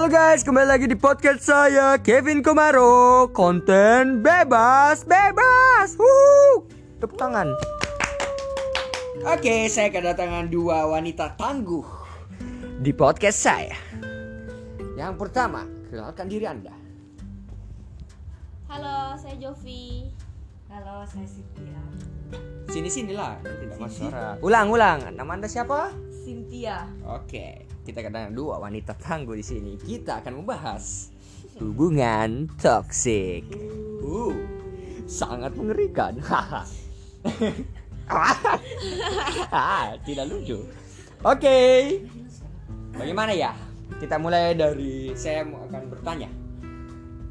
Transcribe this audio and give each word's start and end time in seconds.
Halo 0.00 0.16
guys, 0.16 0.40
kembali 0.40 0.64
lagi 0.64 0.88
di 0.88 0.96
podcast 0.96 1.44
saya 1.44 2.00
Kevin 2.00 2.40
Komaro. 2.40 3.28
Konten 3.36 4.24
bebas, 4.24 5.04
bebas. 5.04 5.92
Wuhu. 5.92 6.64
Tepuk 6.96 7.20
tangan. 7.20 7.52
Oke, 9.28 9.68
saya 9.68 9.92
kedatangan 9.92 10.48
dua 10.48 10.88
wanita 10.88 11.36
tangguh 11.36 11.84
di 12.80 12.96
podcast 12.96 13.44
saya. 13.44 13.76
Yang 14.96 15.20
pertama, 15.20 15.68
kenalkan 15.92 16.32
diri 16.32 16.48
Anda. 16.48 16.72
Halo, 18.72 19.20
saya 19.20 19.36
Jovi. 19.36 20.08
Halo, 20.72 21.04
saya 21.04 21.28
Cynthia. 21.28 21.80
Sini 22.72 22.88
sinilah, 22.88 23.36
tidak 23.44 23.76
masuk 23.76 24.08
suara. 24.08 24.40
Ulang, 24.40 24.72
ulang. 24.72 25.12
Nama 25.12 25.28
Anda 25.28 25.44
siapa? 25.44 25.92
Cynthia. 26.24 26.88
Oke, 27.04 27.68
kita 27.90 28.06
kedatangan 28.06 28.30
dua 28.30 28.62
wanita 28.62 28.94
tangguh 28.94 29.34
di 29.34 29.42
sini. 29.42 29.72
Kita 29.74 30.22
akan 30.22 30.38
membahas 30.38 31.10
hubungan 31.58 32.46
toksik. 32.62 33.42
Uh, 33.98 34.38
sangat 35.10 35.52
mengerikan. 35.58 36.14
Ah, 38.10 39.94
tidak 40.02 40.26
lucu. 40.26 40.58
Oke. 41.22 41.58
Bagaimana 42.90 43.30
ya? 43.30 43.54
Kita 44.02 44.18
mulai 44.18 44.50
dari 44.58 45.14
saya 45.14 45.46
akan 45.46 45.82
bertanya. 45.86 46.26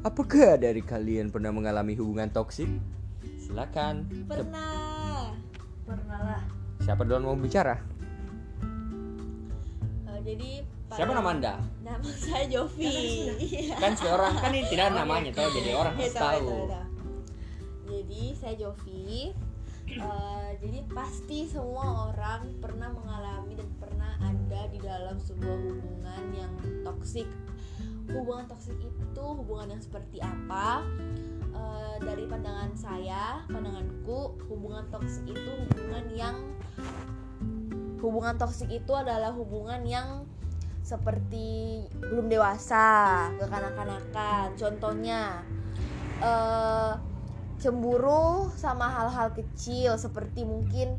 Apakah 0.00 0.56
dari 0.56 0.80
kalian 0.80 1.28
pernah 1.28 1.52
mengalami 1.52 1.92
hubungan 2.00 2.32
toksik? 2.32 2.72
Silakan. 3.44 4.08
Pernah. 4.24 5.36
Pernah 5.84 6.20
lah. 6.24 6.42
Siapa 6.80 7.04
duluan 7.04 7.28
mau 7.28 7.36
bicara? 7.36 7.76
Jadi 10.20 10.50
pada- 10.86 10.98
Siapa 10.98 11.12
nama 11.12 11.28
Anda? 11.30 11.54
Nama 11.80 12.10
saya 12.24 12.44
Jovi. 12.46 12.94
Iya. 13.38 13.76
Kan 13.76 13.92
semua 13.94 14.12
orang 14.16 14.34
kan 14.36 14.50
ini 14.50 14.64
tidak 14.66 14.84
ada 14.86 14.96
namanya, 15.00 15.30
tahu 15.32 15.48
jadi 15.52 15.70
orang 15.72 15.94
Ya, 15.94 16.00
harus 16.02 16.14
tahu. 16.14 16.48
Jadi 17.86 18.22
saya 18.34 18.54
Jovi. 18.56 19.34
Eh, 19.90 20.50
jadi 20.62 20.86
pasti 20.86 21.50
semua 21.50 22.08
orang 22.08 22.62
pernah 22.62 22.88
mengalami 22.88 23.58
dan 23.58 23.66
pernah 23.74 24.14
ada 24.20 24.60
di 24.70 24.78
dalam 24.78 25.18
sebuah 25.18 25.56
hubungan 25.58 26.24
yang 26.30 26.52
toksik. 26.80 27.26
Hubungan 28.06 28.46
toksik 28.46 28.78
itu 28.78 29.24
hubungan 29.24 29.74
yang 29.74 29.82
seperti 29.82 30.22
apa? 30.22 30.86
Eh, 31.50 31.96
dari 32.00 32.22
pandangan 32.24 32.70
saya, 32.78 33.42
pandanganku, 33.50 34.38
hubungan 34.46 34.86
toksik 34.88 35.26
itu 35.26 35.50
hubungan 35.66 36.06
yang 36.14 36.36
hubungan 38.00 38.34
toksik 38.36 38.68
itu 38.68 38.92
adalah 38.92 39.30
hubungan 39.30 39.84
yang 39.84 40.24
seperti 40.80 41.84
belum 42.00 42.26
dewasa, 42.26 43.28
kekanak-kanakan. 43.38 44.56
Contohnya 44.56 45.44
eh 46.20 46.92
cemburu 47.60 48.48
sama 48.56 48.88
hal-hal 48.88 49.32
kecil 49.32 49.96
seperti 49.96 50.44
mungkin 50.44 50.96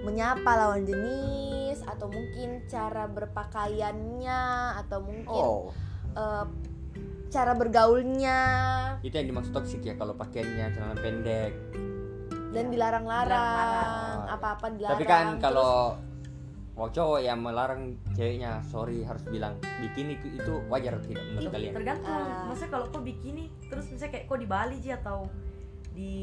menyapa 0.00 0.48
lawan 0.56 0.88
jenis 0.88 1.84
atau 1.84 2.08
mungkin 2.08 2.64
cara 2.64 3.04
berpakaiannya 3.04 4.40
atau 4.80 4.98
mungkin 5.04 5.44
Oh, 5.44 5.68
eh, 6.16 6.44
cara 7.28 7.52
bergaulnya 7.52 8.38
itu 9.02 9.12
yang 9.12 9.28
dimaksud 9.28 9.52
toksik 9.52 9.82
ya 9.82 9.94
kalau 9.94 10.14
pakaiannya 10.14 10.72
celana 10.72 10.96
pendek. 10.96 11.52
dan 12.54 12.64
Ya, 12.64 12.70
dilarang-larang 12.70 14.30
apa-apa 14.30 14.66
dilarang 14.72 14.94
Tapi 14.94 15.04
kan 15.04 15.26
Terus- 15.26 15.42
kalau 15.42 15.98
mau 16.74 16.88
cowok 16.88 17.20
yang 17.20 17.38
melarang 17.38 17.82
ceweknya, 18.12 18.58
sorry 18.64 19.00
harus 19.00 19.22
bilang 19.24 19.54
bikini 19.78 20.18
itu- 20.18 20.34
itu 20.34 20.54
wajar 20.66 20.98
tidak 21.00 21.22
menurut 21.24 21.50
kalian? 21.50 21.72
Tergantung. 21.72 22.10
Ah. 22.10 22.46
Maksudnya 22.46 22.70
kalau 22.72 22.86
kau 22.88 23.00
bikini, 23.00 23.44
terus 23.64 23.86
misalnya 23.88 24.12
kayak 24.12 24.24
kau 24.26 24.34
di 24.34 24.48
Bali 24.48 24.76
sih 24.78 24.90
atau 24.90 25.18
di 25.92 26.14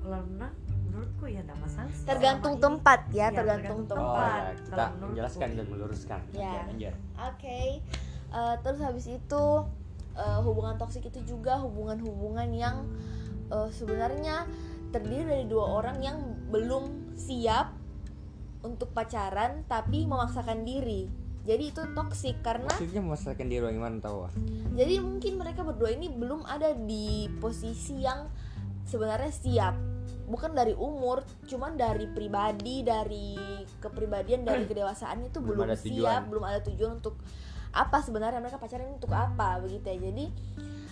kolam 0.00 0.24
renang, 0.32 0.54
menurutku 0.86 1.24
ya 1.26 1.40
enggak 1.40 1.60
masalah. 1.60 1.90
sih. 1.90 2.08
tergantung 2.08 2.54
Selama 2.54 2.62
ini. 2.62 2.66
tempat 2.80 3.00
ya 3.06 3.12
Iya, 3.12 3.26
tergantung 3.28 3.78
tergantung 3.84 4.00
Oh 4.00 4.16
tempat 4.16 4.30
ya, 4.32 4.48
kita 4.48 4.64
Kalau 4.66 4.88
menurutku. 4.88 5.08
menjelaskan 5.12 5.48
dan 5.52 5.66
meluruskan. 5.68 6.20
Ya. 6.26 6.40
Oke, 6.40 6.58
lanjut. 6.66 6.94
Oke, 7.22 7.60
eh, 8.32 8.54
terus 8.62 8.80
habis 8.80 9.06
itu 9.06 9.44
eh, 10.16 10.40
hubungan 10.40 10.74
toksik 10.74 11.04
itu 11.04 11.20
juga 11.26 11.60
hubungan-hubungan 11.60 12.48
yang 12.50 12.88
eh, 13.46 13.68
sebenarnya 13.68 14.48
terdiri 14.88 15.28
dari 15.28 15.44
dua 15.44 15.76
orang 15.76 16.00
yang 16.00 16.16
belum 16.48 17.12
siap 17.12 17.76
untuk 18.66 18.90
pacaran 18.90 19.62
tapi 19.64 20.02
memaksakan 20.04 20.66
diri. 20.66 21.06
Jadi 21.46 21.70
itu 21.70 21.78
toksik 21.94 22.42
karena 22.42 22.66
Maksudnya 22.66 22.98
memasakkan 22.98 23.46
diri 23.46 23.62
bagaimana 23.62 24.02
tahu? 24.02 24.26
ah? 24.26 24.32
jadi 24.74 24.98
mungkin 24.98 25.38
mereka 25.38 25.62
berdua 25.62 25.94
ini 25.94 26.10
belum 26.10 26.42
ada 26.42 26.74
di 26.74 27.30
posisi 27.38 28.02
yang 28.02 28.26
sebenarnya 28.82 29.30
siap. 29.30 29.74
Bukan 30.26 30.58
dari 30.58 30.74
umur, 30.74 31.22
cuman 31.46 31.78
dari 31.78 32.10
pribadi, 32.10 32.82
dari 32.82 33.38
kepribadian, 33.78 34.42
dari 34.42 34.66
kedewasaan 34.70 35.22
itu 35.22 35.38
Belum 35.38 35.62
belum, 35.62 35.70
ada 35.70 35.78
siap, 35.78 35.94
tujuan. 35.94 36.20
belum 36.26 36.44
ada 36.44 36.60
tujuan 36.66 36.92
untuk 36.98 37.14
apa 37.70 37.98
sebenarnya 38.00 38.42
mereka 38.42 38.58
pacaran 38.58 38.90
untuk 38.90 39.14
apa 39.14 39.62
begitu 39.62 39.86
ya. 39.86 39.98
Jadi 40.10 40.24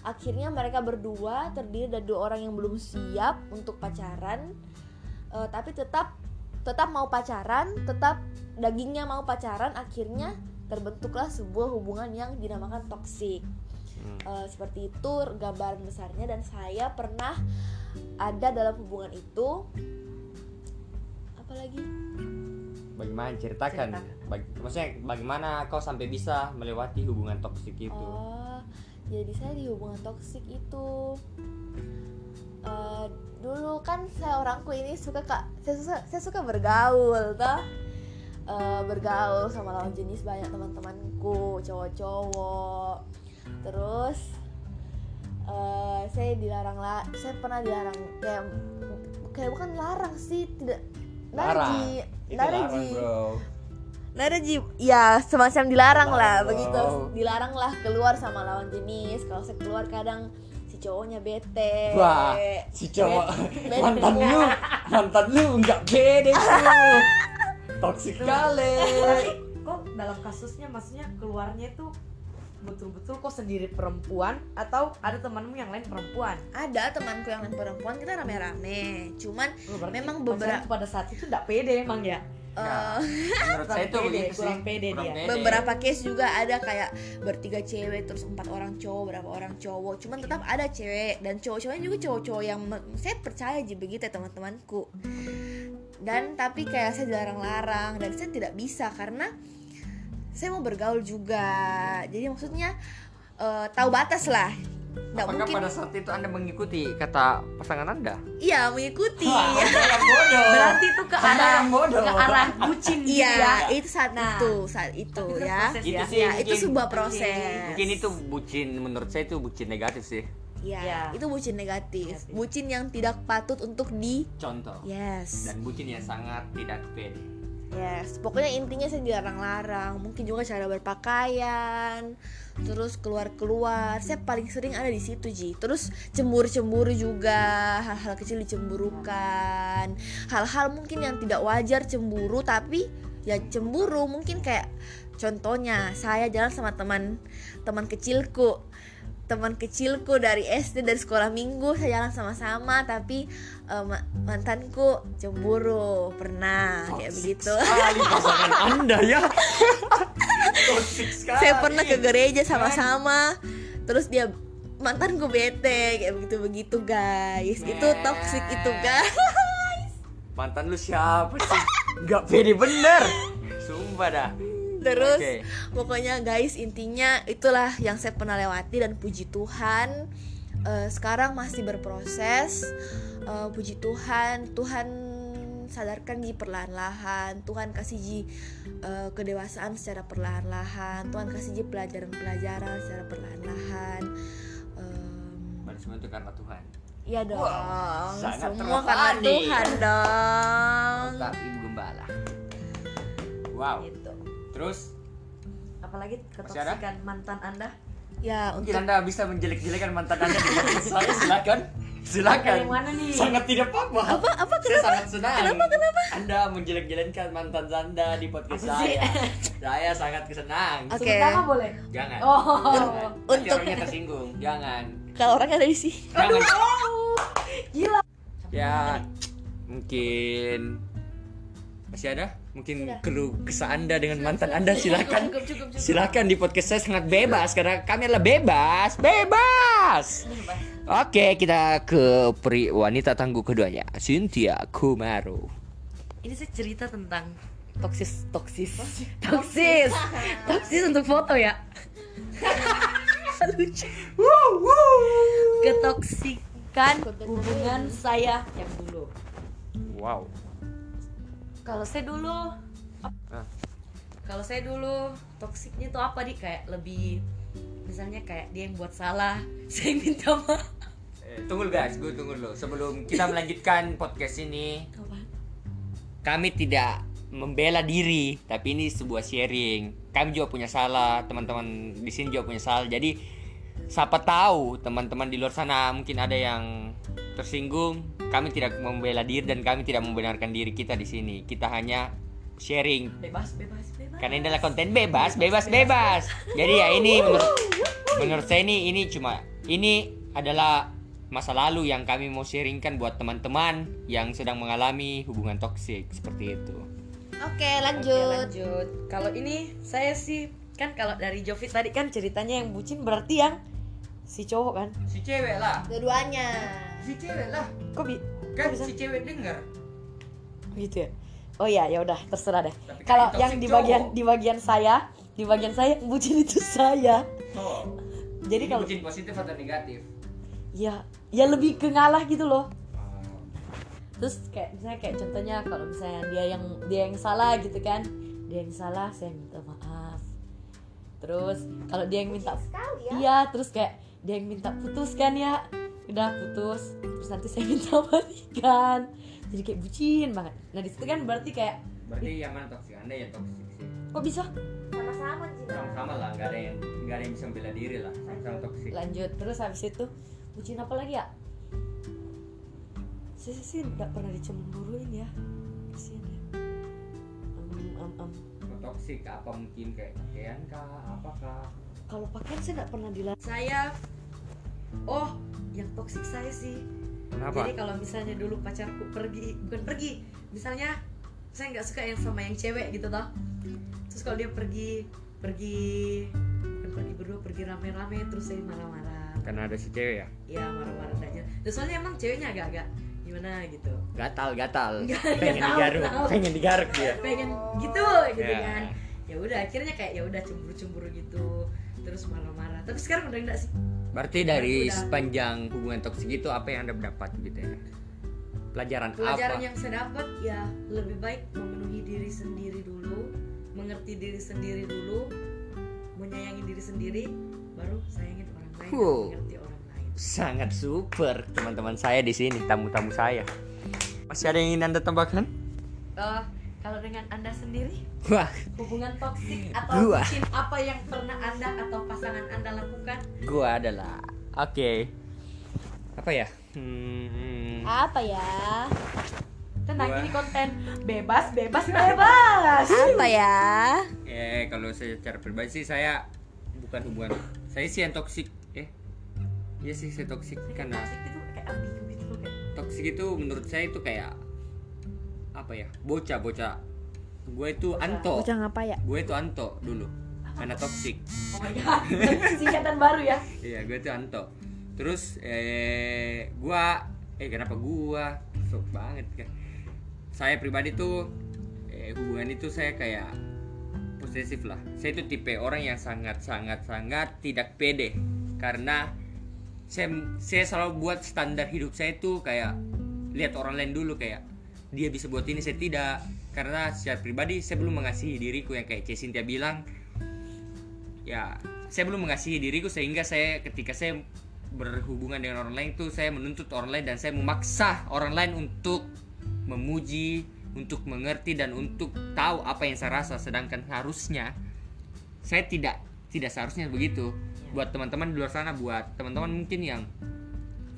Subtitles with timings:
[0.06, 4.54] akhirnya mereka berdua terdiri dari dua orang yang belum siap untuk pacaran,
[5.30, 6.14] eh, tapi tetap
[6.64, 8.24] tetap mau pacaran, tetap
[8.56, 10.32] dagingnya mau pacaran, akhirnya
[10.72, 13.44] terbentuklah sebuah hubungan yang dinamakan toksik.
[14.00, 14.20] Hmm.
[14.24, 17.36] Eh, seperti itu gambaran besarnya dan saya pernah
[18.18, 19.64] ada dalam hubungan itu
[21.38, 21.78] apalagi
[22.94, 23.88] Bagaimana ceritakan?
[23.90, 24.28] Ceritakan.
[24.30, 27.90] Bag- maksudnya bagaimana kau sampai bisa melewati hubungan toksik itu?
[27.94, 28.62] oh
[29.12, 30.88] jadi saya di hubungan toksik itu
[32.64, 33.06] eh,
[33.44, 37.60] dulu kan saya orangku ini suka kak saya suka saya suka bergaul toh.
[38.44, 42.96] Eh, bergaul sama lawan jenis banyak teman-temanku cowok-cowok.
[43.64, 44.18] Terus
[45.48, 48.44] eh, saya dilarang lah saya pernah dilarang kayak
[49.34, 50.80] kayak bukan larang sih tidak
[51.34, 51.98] Larang.
[52.30, 52.86] Naraji
[54.14, 54.54] Naraji.
[54.78, 57.10] ya semacam dilarang lah Larang, begitu bro.
[57.10, 60.30] dilarang lah keluar sama lawan jenis kalau saya keluar kadang
[60.84, 62.36] cowoknya bete Wah,
[62.68, 63.26] si cowok
[63.64, 64.26] Bet- mantan bete.
[64.26, 64.40] lu,
[64.86, 67.00] mantan lu nggak pede tuh.
[67.80, 68.74] Toksik kali.
[69.60, 71.88] Kok dalam kasusnya maksudnya keluarnya itu
[72.62, 76.36] betul-betul kok sendiri perempuan atau ada temanmu yang lain perempuan?
[76.50, 81.44] ada temanku yang lain perempuan kita rame-rame cuman Oh, Memang beberapa- pada saat itu enggak
[81.44, 82.24] pede emang ya.
[82.54, 82.98] Eh,
[83.44, 84.54] Menurut saya itu Kurang pede, begitu sih.
[84.62, 85.12] pede Kurang dia.
[85.14, 85.28] pede.
[85.30, 86.90] beberapa case juga ada kayak
[87.20, 91.82] bertiga cewek terus empat orang cowok berapa orang cowok cuman tetap ada cewek dan cowok-cowoknya
[91.82, 92.60] juga cowok-cowok yang
[92.94, 94.82] saya percaya aja begitu ya teman-temanku
[95.98, 99.30] dan tapi kayak saya dilarang-larang dan saya tidak bisa karena
[100.30, 101.46] saya mau bergaul juga
[102.06, 102.74] jadi maksudnya
[103.38, 104.50] eh, tahu batas lah
[104.94, 107.26] nggak Apakah mungkin pada saat itu anda mengikuti kata
[107.56, 108.14] pasangan anda?
[108.38, 109.70] iya mengikuti Wah, yang
[110.00, 110.46] bodoh.
[110.48, 112.02] Berarti itu ke Anda arah yang bodoh.
[112.02, 113.54] ke arah bucin gitu iya ya.
[113.70, 116.04] itu saat Nah, itu saat itu itu ya proses Itu ya.
[116.04, 120.24] sih ya itu mungkin- sebuah proses Mungkin itu bucin menurut saya itu bucin negatif sih.
[120.60, 121.00] Ya, Ya.
[121.12, 122.08] itu bucin negatif.
[122.14, 122.32] Negatif.
[122.32, 124.80] Bucin yang tidak patut untuk di Contoh.
[124.82, 125.44] Yes.
[125.44, 127.20] Dan bucin yang sangat tidak pede.
[127.74, 129.98] Yes, pokoknya intinya saya dilarang-larang.
[129.98, 132.14] Mungkin juga cara berpakaian,
[132.62, 133.98] terus keluar-keluar.
[133.98, 135.58] Saya paling sering ada di situ, Ji.
[135.58, 139.90] Terus cemburu-cemburu juga, hal-hal kecil dicemburukan.
[140.30, 142.86] Hal-hal mungkin yang tidak wajar cemburu, tapi
[143.26, 144.70] ya cemburu mungkin kayak
[145.16, 147.16] contohnya saya jalan sama teman
[147.64, 148.60] teman kecilku
[149.24, 153.24] teman kecilku dari SD dari sekolah minggu saya jalan sama-sama tapi
[153.64, 157.52] ma- mantanku cemburu pernah kayak begitu.
[158.04, 159.24] pasangan anda ya.
[160.54, 161.40] Toxic sekali.
[161.40, 163.36] saya pernah ke gereja sama-sama
[163.88, 164.28] terus dia
[164.80, 167.64] mantanku bete kayak begitu begitu guys.
[167.64, 169.16] Itu toxic itu guys.
[170.36, 171.62] Mantan lu siapa sih?
[172.04, 173.02] Gak pede bener.
[173.64, 174.30] Sumpah dah
[174.84, 175.40] terus Oke.
[175.72, 180.06] pokoknya guys intinya itulah yang saya pernah lewati dan puji Tuhan
[180.64, 182.68] eh, sekarang masih berproses.
[183.24, 184.86] Eh, puji Tuhan Tuhan
[185.72, 187.42] sadarkan Ji perlahan-lahan.
[187.42, 188.20] Tuhan kasih Ji
[188.84, 191.08] eh, kedewasaan secara perlahan-lahan.
[191.08, 194.02] Tuhan kasih Ji pelajaran-pelajaran secara perlahan-lahan.
[195.64, 196.62] Berarti semua itu karena Tuhan.
[197.04, 197.44] Iya dong,
[198.16, 199.20] sangat semua karena.
[199.20, 201.08] Tuhan dong.
[201.20, 202.06] Mantap Ibu Gembala.
[203.52, 203.76] Wow.
[203.84, 204.94] Gitu Terus?
[205.82, 207.68] Apalagi ketoksikan mantan anda?
[208.22, 211.58] Ya Mungkin untuk anda bisa menjelek-jelekan mantan anda di podcast saya silakan.
[212.04, 212.56] Silakan.
[212.62, 213.10] Yang mana nih?
[213.16, 214.00] Sangat tidak apa-apa.
[214.20, 214.30] Apa?
[214.46, 214.54] Apa?
[214.60, 214.84] Saya kenapa?
[214.86, 215.36] sangat senang.
[215.40, 215.64] Kenapa?
[215.66, 216.02] Kenapa?
[216.14, 219.02] Anda menjelek-jelekkan mantan anda di podcast saya.
[219.64, 221.08] Saya sangat senang Oke.
[221.08, 221.70] Sebut nama boleh?
[221.88, 222.18] Jangan.
[222.20, 222.40] Oh.
[222.76, 223.10] Jangan.
[223.16, 224.28] Nanti Untuk- orangnya tersinggung.
[224.36, 224.84] Jangan.
[225.16, 225.98] Kalau orangnya ada di sini.
[226.12, 226.40] Jangan.
[227.72, 228.00] Gila.
[228.52, 228.76] Ya
[229.64, 230.78] mungkin
[231.90, 232.43] masih ada?
[232.54, 232.98] Mungkin Sudah.
[233.02, 235.26] keluh kesah Anda dengan mantan Anda silakan.
[235.26, 235.82] Cukup, cukup, cukup.
[235.82, 240.06] Silakan di podcast saya sangat bebas karena kami adalah bebas, bebas.
[240.86, 245.50] Oke, kita ke peri wanita tangguh keduanya, Cynthia Kumaro.
[246.22, 247.28] ini sih cerita tentang
[247.84, 248.80] toksis toksis
[249.20, 249.92] toksis
[250.48, 251.52] toksis untuk foto ya
[253.58, 253.84] lucu
[255.60, 259.04] ketoksikan hubungan saya yang dulu
[259.98, 260.28] Wow.
[261.64, 262.54] Kalau saya dulu
[264.24, 267.24] kalau saya dulu toksiknya tuh apa nih kayak lebih
[267.88, 269.40] misalnya kayak dia yang buat salah
[269.72, 270.70] saya minta maaf
[271.34, 272.54] Eh, tunggu guys, gue tunggu dulu.
[272.54, 274.86] Sebelum kita melanjutkan podcast ini,
[276.22, 277.02] kami tidak
[277.34, 280.14] membela diri, tapi ini sebuah sharing.
[280.14, 282.86] Kami juga punya salah, teman-teman di sini juga punya salah.
[282.86, 283.18] Jadi
[283.90, 286.94] siapa tahu teman-teman di luar sana mungkin ada yang
[287.34, 288.13] tersinggung.
[288.32, 291.36] Kami tidak membela diri dan kami tidak membenarkan diri kita di sini.
[291.44, 292.12] Kita hanya
[292.58, 293.10] sharing.
[293.18, 296.22] bebas bebas bebas Karena ini adalah konten bebas, bebas, bebas.
[296.54, 297.50] Jadi ya ini menurut,
[298.22, 300.90] menurut saya ini ini cuma ini adalah
[301.32, 306.76] masa lalu yang kami mau sharingkan buat teman-teman yang sedang mengalami hubungan toksik seperti itu.
[307.42, 308.30] Oke, Oke, lanjut.
[308.30, 308.88] lanjut.
[309.10, 313.58] Kalau ini saya sih kan kalau dari Jovi tadi kan ceritanya yang bucin berarti yang
[314.24, 314.88] si cowok kan.
[315.04, 316.48] Si cewek lah, Dua-duanya.
[317.00, 317.64] si cewek lah.
[317.92, 318.16] Kok bi
[318.54, 319.56] Kan kok bisa si cewek denger.
[320.74, 321.08] gitu ya?
[321.54, 322.74] Oh iya, ya udah terserah deh.
[322.84, 324.14] Tapi kan Kalau yang di bagian cowok.
[324.14, 324.94] di bagian saya,
[325.32, 327.22] di bagian saya bucin itu saya.
[327.54, 327.94] Oh.
[328.44, 330.02] Jadi kalau bucin positif atau negatif?
[330.74, 332.66] ya ya lebih ke ngalah gitu loh.
[332.98, 333.22] Oh.
[334.18, 338.02] Terus kayak misalnya kayak contohnya kalau misalnya dia yang dia yang salah gitu kan.
[338.44, 340.20] Dia yang salah, saya minta maaf.
[341.18, 342.58] Terus kalau dia yang minta
[343.00, 343.12] ya.
[343.14, 345.60] Iya, terus kayak dia yang minta putus kan ya.
[346.08, 349.00] Udah putus, terus nanti saya minta balikan.
[349.52, 350.54] Jadi kayak bucin banget.
[350.72, 351.76] Nah, di situ kan berarti kayak
[352.08, 352.96] Berarti yang mana toksik?
[353.00, 353.76] Anda yang toksik sih.
[354.12, 354.42] kok bisa?
[354.92, 355.72] Sama-sama Cina.
[355.72, 358.12] Sama-sama lah, nggak ada yang nggak ada yang bisa bela diri lah.
[358.12, 358.90] Sama-sama toksik.
[358.92, 360.04] Lanjut, terus habis itu
[360.56, 361.26] bucin apa lagi ya?
[363.36, 365.28] Saya sih nggak pernah dicemburuin ya.
[365.92, 366.40] Kasian ya.
[367.60, 367.68] Am,
[368.00, 368.30] am, am.
[368.60, 371.72] Kalau toksik apa mungkin kayak pakaian kah, apakah?
[372.14, 373.42] Kalau pakaian saya nggak pernah dilarang.
[373.42, 373.80] Saya,
[375.10, 375.34] oh,
[375.74, 376.78] yang toksik saya sih
[377.34, 377.66] Kenapa?
[377.66, 380.22] Jadi kalau misalnya dulu pacarku pergi, bukan pergi,
[380.54, 380.94] misalnya
[381.50, 383.26] saya nggak suka yang sama yang cewek gitu toh.
[384.06, 385.10] Terus kalau dia pergi,
[385.42, 385.82] pergi,
[386.62, 389.34] bukan pergi berdua, pergi rame-rame, terus saya marah-marah.
[389.42, 390.26] Karena ada si cewek ya.
[390.46, 391.42] Ya marah-marah aja.
[391.66, 392.86] Terus soalnya emang ceweknya agak-agak
[393.26, 393.94] gimana gitu.
[394.14, 394.92] Gatal, gatal.
[395.42, 396.26] Pengen tahu, digaruk, tahu.
[396.30, 397.12] pengen digaruk dia.
[397.18, 397.50] Pengen
[397.82, 398.06] gitu,
[398.38, 398.62] gitu Ya.
[398.62, 398.82] kan.
[399.26, 401.66] Ya udah akhirnya kayak ya udah cemburu-cemburu gitu,
[402.04, 402.80] terus marah-marah.
[402.84, 403.70] Tapi sekarang udah enggak sih.
[404.14, 404.94] Berarti dari Udah.
[404.94, 407.74] sepanjang hubungan toksik itu apa yang anda dapat gitu ya?
[408.74, 409.66] Pelajaran, pelajaran apa?
[409.66, 413.30] yang saya dapat ya lebih baik memenuhi diri sendiri dulu
[413.74, 415.30] mengerti diri sendiri dulu
[416.18, 417.22] menyayangi diri sendiri
[417.78, 419.20] baru sayangin orang lain Wow.
[419.30, 423.46] mengerti orang lain Sangat super teman-teman saya di sini, tamu-tamu saya.
[424.26, 425.46] Masih ada yang ingin anda tambahkan?
[426.14, 426.42] Eh,
[426.84, 430.20] kalau dengan anda sendiri Wah, hubungan toksik atau Gua.
[430.20, 434.20] mungkin apa yang pernah anda atau pasangan anda lakukan gua adalah
[434.54, 434.92] oke.
[436.14, 436.46] Apa ya?
[436.72, 438.48] Hmm, Apa ya?
[439.84, 440.20] tenang Gua.
[440.20, 440.68] ini konten
[441.02, 443.56] bebas bebas bebas Apa ya?
[444.24, 446.28] eh kalau saya secara pribadi sih saya
[446.78, 447.32] bukan hubungan.
[447.66, 448.48] Saya sih yang toksik.
[448.72, 448.88] Eh,
[449.80, 453.64] iya sih saya toksik karena toksik itu kayak ambigu gitu loh kayak toksik itu menurut
[453.64, 454.32] saya itu kayak
[455.64, 455.88] apa ya?
[456.04, 456.76] Bocah, bocah.
[457.48, 458.44] Gue itu Anto.
[458.44, 458.96] Bocah ngapa ya?
[459.00, 460.04] Gue itu Anto dulu.
[460.60, 461.18] Anak toksik.
[461.56, 462.06] oh my god
[462.62, 464.52] singkatan baru ya Iya, gue tuh Anto.
[464.94, 467.10] Terus eh gua
[467.42, 468.38] eh kenapa gua?
[468.70, 469.50] Sok banget kan.
[470.30, 471.26] Saya pribadi tuh
[471.90, 473.26] eh, hubungan itu saya kayak
[474.22, 474.78] posesif lah.
[474.94, 478.14] Saya itu tipe orang yang sangat sangat sangat tidak pede
[478.62, 479.10] karena
[479.90, 482.78] saya saya selalu buat standar hidup saya itu kayak
[483.34, 484.46] lihat orang lain dulu kayak
[484.94, 486.22] dia bisa buat ini saya tidak.
[486.54, 489.82] Karena secara pribadi saya belum mengasihi diriku yang kayak Cesintia bilang.
[491.26, 491.58] Ya
[491.90, 494.22] saya belum mengasihi diriku sehingga saya ketika saya
[494.74, 499.06] berhubungan dengan orang lain itu saya menuntut orang lain dan saya memaksa orang lain untuk
[499.70, 500.42] memuji
[500.74, 503.38] untuk mengerti dan untuk tahu apa yang saya rasa.
[503.38, 504.54] Sedangkan harusnya
[505.42, 507.34] saya tidak tidak seharusnya begitu.
[507.74, 510.02] Buat teman-teman di luar sana buat teman-teman mungkin yang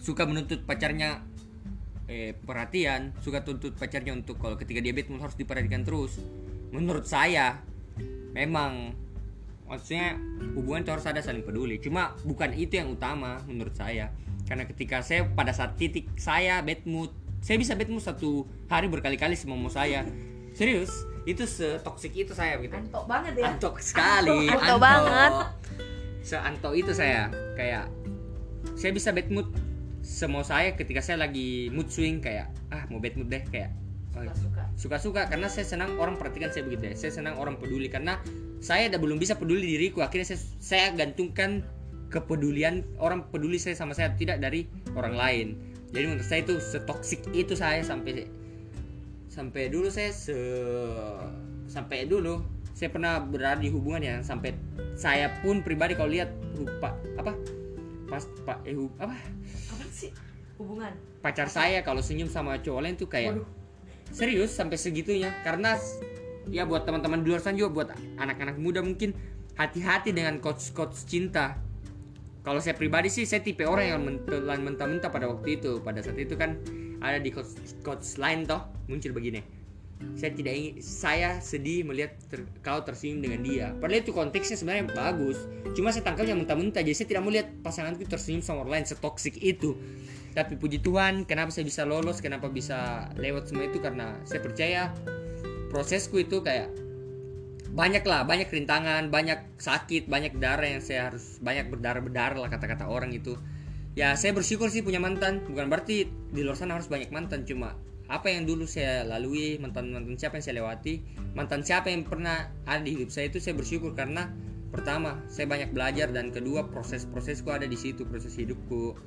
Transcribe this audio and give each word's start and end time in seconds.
suka 0.01 0.29
menuntut 0.29 0.65
pacarnya 0.65 1.25
eh, 2.07 2.33
perhatian 2.35 3.15
suka 3.23 3.43
tuntut 3.43 3.75
pacarnya 3.75 4.15
untuk 4.15 4.39
kalau 4.39 4.55
ketika 4.55 4.79
dia 4.79 4.95
bad 4.95 5.11
mood 5.11 5.23
harus 5.23 5.37
diperhatikan 5.39 5.83
terus. 5.83 6.19
Menurut 6.71 7.07
saya 7.07 7.63
memang 8.35 8.95
maksudnya 9.67 10.15
hubungan 10.55 10.87
itu 10.87 10.91
harus 10.95 11.07
ada 11.07 11.21
saling 11.23 11.43
peduli. 11.43 11.83
Cuma 11.83 12.15
bukan 12.23 12.55
itu 12.55 12.79
yang 12.79 12.95
utama 12.95 13.43
menurut 13.47 13.75
saya. 13.75 14.15
Karena 14.47 14.63
ketika 14.65 15.03
saya 15.03 15.27
pada 15.27 15.51
saat 15.51 15.75
titik 15.75 16.15
saya 16.15 16.63
bad 16.63 16.87
mood 16.87 17.11
saya 17.43 17.59
bisa 17.59 17.75
bad 17.75 17.91
mood 17.91 18.03
satu 18.03 18.47
hari 18.71 18.87
berkali-kali 18.87 19.35
sama 19.35 19.59
mau 19.59 19.71
saya. 19.71 20.07
Serius 20.55 20.91
itu 21.27 21.43
setoksik 21.43 22.15
itu 22.15 22.33
saya 22.33 22.57
gitu. 22.63 22.73
Antok 22.75 23.05
banget 23.11 23.35
ya. 23.43 23.51
Antok 23.51 23.83
sekali. 23.83 24.47
Antok. 24.47 24.79
banget. 24.79 25.33
seantok 26.27 26.75
itu 26.75 26.91
saya. 26.91 27.31
Kayak 27.55 27.91
saya 28.75 28.91
bisa 28.95 29.15
bad 29.15 29.31
mood 29.31 29.47
semau 30.07 30.47
saya 30.47 30.79
ketika 30.79 31.03
saya 31.03 31.27
lagi 31.27 31.67
mood 31.75 31.91
swing 31.91 32.23
kayak 32.23 32.55
ah 32.71 32.87
mau 32.87 33.03
bad 33.03 33.19
mood 33.19 33.27
deh 33.27 33.43
kayak 33.51 33.75
oh, 34.15 34.23
suka 34.39 34.63
suka-suka. 34.79 35.23
Karena 35.27 35.51
saya 35.51 35.67
senang 35.67 35.99
orang 35.99 36.15
perhatikan 36.15 36.55
saya 36.55 36.63
begitu 36.65 36.93
ya. 36.93 36.95
Saya 36.95 37.13
senang 37.19 37.35
orang 37.37 37.59
peduli 37.59 37.91
karena 37.91 38.23
saya 38.63 38.89
udah 38.89 39.01
belum 39.03 39.19
bisa 39.19 39.35
peduli 39.37 39.77
diriku. 39.77 40.07
Akhirnya 40.07 40.31
saya, 40.31 40.41
saya 40.63 40.87
gantungkan 40.95 41.67
kepedulian 42.09 42.87
orang 43.03 43.27
peduli 43.29 43.59
saya 43.59 43.75
sama 43.75 43.93
saya 43.93 44.15
tidak 44.15 44.39
dari 44.39 44.71
orang 44.95 45.19
lain. 45.19 45.47
Jadi 45.91 46.05
menurut 46.07 46.27
saya 46.27 46.41
itu 46.47 46.55
setoksik 46.63 47.27
itu 47.35 47.59
saya 47.59 47.83
sampai 47.83 48.31
sampai 49.27 49.69
dulu 49.69 49.91
saya 49.93 50.15
se 50.15 50.37
sampai 51.67 52.09
dulu 52.09 52.41
saya 52.73 52.89
pernah 52.93 53.21
berada 53.21 53.61
di 53.61 53.73
hubungan 53.73 54.01
yang 54.05 54.19
sampai 54.21 54.55
saya 54.97 55.33
pun 55.41 55.61
pribadi 55.61 55.97
kalau 55.99 56.13
lihat 56.13 56.31
lupa 56.57 56.95
apa? 57.19 57.33
Pas 58.07 58.23
pak 58.47 58.63
eh 58.63 58.77
apa 59.03 59.17
sih? 59.97 60.11
Hubungan? 60.61 60.93
Pacar 61.25 61.49
saya 61.49 61.81
kalau 61.81 62.05
senyum 62.05 62.29
sama 62.29 62.61
cowok 62.61 62.81
lain 62.85 62.97
tuh 63.01 63.09
kayak 63.09 63.41
Waduh. 63.41 63.49
serius 64.13 64.53
sampai 64.53 64.77
segitunya. 64.77 65.33
Karena 65.41 65.81
ya 66.53 66.69
buat 66.69 66.85
teman-teman 66.85 67.25
di 67.25 67.33
luar 67.33 67.41
sana 67.41 67.57
juga 67.57 67.71
buat 67.73 67.89
anak-anak 68.21 68.61
muda 68.61 68.85
mungkin 68.85 69.17
hati-hati 69.57 70.13
dengan 70.13 70.37
coach-coach 70.45 71.09
cinta. 71.09 71.57
Kalau 72.45 72.61
saya 72.61 72.77
pribadi 72.79 73.11
sih 73.11 73.25
saya 73.25 73.41
tipe 73.43 73.65
orang 73.65 73.87
yang 73.97 74.01
mentelan 74.05 74.63
mentah-mentah 74.63 75.09
pada 75.09 75.27
waktu 75.27 75.59
itu. 75.59 75.81
Pada 75.81 76.05
saat 76.05 76.21
itu 76.21 76.37
kan 76.37 76.61
ada 77.01 77.17
di 77.17 77.33
coach, 77.33 77.57
coach 77.81 78.21
lain 78.21 78.45
toh 78.45 78.61
muncul 78.87 79.17
begini 79.17 79.56
saya 80.17 80.33
tidak 80.33 80.53
ingin 80.57 80.75
saya 80.81 81.41
sedih 81.45 81.85
melihat 81.85 82.17
ter- 82.29 82.49
kau 82.65 82.81
tersenyum 82.81 83.21
dengan 83.21 83.41
dia. 83.45 83.67
Padahal 83.77 84.01
itu 84.01 84.13
konteksnya 84.17 84.57
sebenarnya 84.57 84.93
bagus. 84.93 85.37
Cuma 85.77 85.93
saya 85.93 86.05
tangkapnya 86.09 86.37
mentah-mentah 86.37 86.81
jadi 86.81 86.97
saya 86.97 87.09
tidak 87.13 87.23
mau 87.25 87.33
lihat 87.33 87.49
pasanganku 87.61 88.09
tersenyum 88.09 88.41
sama 88.41 88.65
orang 88.65 88.81
lain 88.81 88.87
setoksik 88.89 89.37
itu. 89.41 89.77
Tapi 90.33 90.57
puji 90.57 90.85
Tuhan 90.85 91.25
kenapa 91.25 91.53
saya 91.53 91.65
bisa 91.65 91.85
lolos 91.89 92.21
kenapa 92.21 92.49
bisa 92.53 93.09
lewat 93.17 93.53
semua 93.53 93.69
itu? 93.69 93.81
Karena 93.81 94.17
saya 94.29 94.41
percaya 94.41 94.93
prosesku 95.73 96.21
itu 96.21 96.41
kayak 96.41 96.73
banyak 97.77 98.05
lah 98.09 98.25
banyak 98.25 98.49
rintangan 98.49 99.13
banyak 99.13 99.61
sakit 99.61 100.09
banyak 100.09 100.41
darah 100.41 100.65
yang 100.65 100.81
saya 100.81 101.13
harus 101.13 101.37
banyak 101.45 101.69
berdarah 101.69 102.01
berdarah 102.01 102.39
lah 102.41 102.49
kata-kata 102.49 102.89
orang 102.89 103.13
itu. 103.13 103.37
Ya 103.97 104.13
saya 104.17 104.37
bersyukur 104.37 104.69
sih 104.69 104.85
punya 104.85 105.01
mantan. 105.01 105.45
Bukan 105.45 105.69
berarti 105.73 106.09
di 106.09 106.41
luar 106.41 106.57
sana 106.57 106.77
harus 106.77 106.89
banyak 106.89 107.09
mantan 107.13 107.49
cuma 107.49 107.77
apa 108.07 108.31
yang 108.31 108.47
dulu 108.47 108.67
saya 108.69 109.03
lalui 109.03 109.59
mantan 109.59 109.91
mantan 109.91 110.15
siapa 110.15 110.39
yang 110.39 110.45
saya 110.47 110.57
lewati 110.63 111.03
mantan 111.35 111.67
siapa 111.67 111.91
yang 111.91 112.07
pernah 112.07 112.51
ada 112.63 112.83
di 112.87 112.95
hidup 112.95 113.11
saya 113.11 113.27
itu 113.27 113.43
saya 113.43 113.59
bersyukur 113.59 113.99
karena 113.99 114.31
pertama 114.71 115.19
saya 115.31 115.49
banyak 115.49 115.71
belajar 115.73 116.11
dan 116.11 116.31
kedua 116.31 116.67
proses-prosesku 116.69 117.49
ada 117.49 117.65
di 117.65 117.79
situ 117.79 118.05
proses 118.05 118.35
hidupku. 118.37 118.99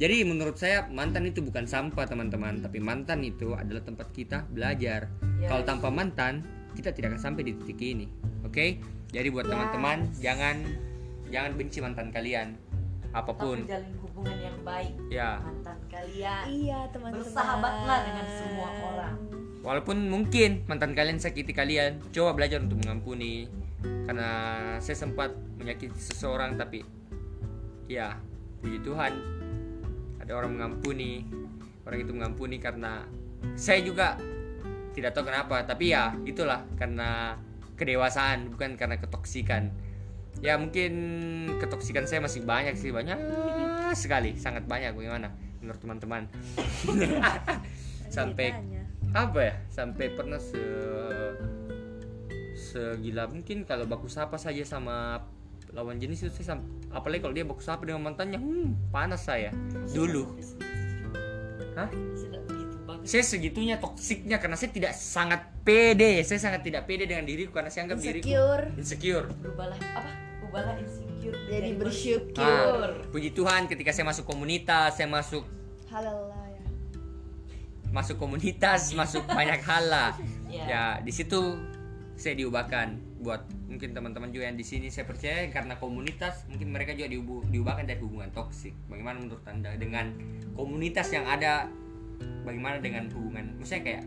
Jadi 0.00 0.24
menurut 0.24 0.56
saya 0.56 0.88
mantan 0.88 1.28
itu 1.28 1.44
bukan 1.44 1.68
sampah 1.68 2.08
teman-teman 2.08 2.64
tapi 2.64 2.80
mantan 2.80 3.20
itu 3.26 3.52
adalah 3.52 3.84
tempat 3.84 4.08
kita 4.14 4.48
belajar. 4.48 5.10
Yes. 5.42 5.50
kalau 5.50 5.62
tanpa 5.66 5.88
mantan 5.90 6.46
kita 6.78 6.94
tidak 6.94 7.18
akan 7.18 7.20
sampai 7.20 7.42
di 7.50 7.52
titik 7.60 7.82
ini 7.82 8.06
oke? 8.46 8.78
Jadi 9.12 9.28
buat 9.28 9.44
teman-teman 9.44 10.08
jangan 10.22 10.64
jangan 11.28 11.50
benci 11.58 11.78
mantan 11.84 12.08
kalian 12.08 12.56
apa 13.12 13.32
pun. 13.36 13.56
Tapi 13.60 13.68
jalin 13.68 13.94
hubungan 14.00 14.38
yang 14.40 14.58
baik 14.64 14.94
ya. 15.12 15.30
mantan 15.44 15.78
kalian. 15.92 16.44
Iya 16.48 16.78
teman-teman. 16.90 17.20
Bersahabatlah 17.20 17.98
dengan 18.08 18.26
semua 18.32 18.68
orang. 18.92 19.16
walaupun 19.62 20.10
mungkin 20.10 20.66
mantan 20.66 20.90
kalian 20.90 21.22
sakiti 21.22 21.54
kalian 21.54 22.02
coba 22.10 22.34
belajar 22.34 22.58
untuk 22.64 22.82
mengampuni. 22.82 23.46
Karena 23.82 24.30
saya 24.82 24.96
sempat 24.98 25.30
menyakiti 25.58 25.94
seseorang 25.94 26.58
tapi 26.58 26.82
ya 27.86 28.18
puji 28.58 28.82
Tuhan 28.82 29.12
ada 30.18 30.32
orang 30.34 30.58
mengampuni. 30.58 31.28
Orang 31.82 31.98
itu 31.98 32.14
mengampuni 32.14 32.62
karena 32.62 33.06
saya 33.58 33.82
juga 33.82 34.18
tidak 34.94 35.16
tahu 35.16 35.28
kenapa 35.28 35.66
tapi 35.66 35.90
ya 35.90 36.14
itulah 36.22 36.62
karena 36.78 37.34
kedewasaan 37.74 38.52
bukan 38.54 38.78
karena 38.78 39.00
ketoksikan 39.00 39.72
ya 40.40 40.56
mungkin 40.56 40.92
ketoksikan 41.60 42.08
saya 42.08 42.24
masih 42.24 42.42
banyak 42.46 42.74
sih 42.74 42.90
banyak 42.90 43.18
sekali 43.92 44.34
sangat 44.40 44.64
banyak 44.64 44.96
bagaimana 44.96 45.30
menurut 45.62 45.80
teman-teman. 45.80 46.22
Sampai 48.16 48.52
apa 49.14 49.38
ya? 49.40 49.54
Sampai 49.70 50.12
pernah 50.12 50.42
se 50.42 50.60
segila 52.52 53.28
mungkin 53.28 53.68
kalau 53.68 53.84
baku 53.84 54.08
sapa 54.08 54.40
saja 54.40 54.64
sama 54.64 55.20
lawan 55.72 56.00
jenis 56.00 56.24
itu 56.24 56.44
saya 56.44 56.60
apalagi 56.92 57.20
kalau 57.20 57.34
dia 57.36 57.44
baku 57.44 57.60
sapa 57.60 57.84
dengan 57.84 58.04
mantannya 58.04 58.42
hmm, 58.42 58.92
panas 58.92 59.24
saya. 59.24 59.54
Dulu. 59.94 60.36
Hah? 61.78 61.88
Saya 63.02 63.26
segitunya 63.26 63.82
toksiknya 63.82 64.38
karena 64.38 64.54
saya 64.54 64.70
tidak 64.70 64.94
sangat 64.94 65.42
pede. 65.66 66.22
Saya 66.22 66.38
sangat 66.38 66.62
tidak 66.62 66.86
pede 66.86 67.08
dengan 67.08 67.26
diriku 67.26 67.50
karena 67.50 67.72
saya 67.72 67.90
anggap 67.90 67.98
diriku 67.98 68.30
Insecure. 68.30 68.64
insecure. 68.78 69.26
Berubahlah 69.42 69.78
apa? 69.96 70.21
Ubahlah 70.52 70.76
insecure. 70.76 71.32
Jadi 71.48 71.70
bersyukur. 71.80 72.44
Ah, 72.44 72.92
puji 73.08 73.32
Tuhan 73.32 73.72
ketika 73.72 73.88
saya 73.88 74.04
masuk 74.04 74.28
komunitas 74.28 75.00
saya 75.00 75.08
masuk 75.08 75.48
Haleluya. 75.88 76.60
masuk 77.88 78.20
komunitas 78.20 78.92
masuk 79.00 79.24
banyak 79.24 79.64
hal 79.64 79.84
lah. 79.88 80.10
Ya. 80.52 80.64
ya 80.68 80.82
di 81.00 81.08
situ 81.08 81.56
saya 82.20 82.36
diubahkan 82.36 83.00
buat 83.24 83.48
mungkin 83.64 83.96
teman-teman 83.96 84.28
juga 84.28 84.52
yang 84.52 84.60
di 84.60 84.66
sini 84.68 84.92
saya 84.92 85.08
percaya 85.08 85.48
karena 85.48 85.80
komunitas 85.80 86.44
mungkin 86.52 86.68
mereka 86.68 86.92
juga 86.92 87.08
diubu- 87.08 87.44
diubahkan 87.48 87.88
dari 87.88 88.04
hubungan 88.04 88.28
toksik. 88.36 88.76
Bagaimana 88.92 89.24
menurut 89.24 89.40
anda 89.48 89.72
dengan 89.80 90.12
komunitas 90.52 91.08
yang 91.16 91.24
ada? 91.24 91.64
Bagaimana 92.44 92.76
dengan 92.84 93.08
hubungan? 93.08 93.56
Maksudnya 93.56 93.82
kayak 93.88 94.04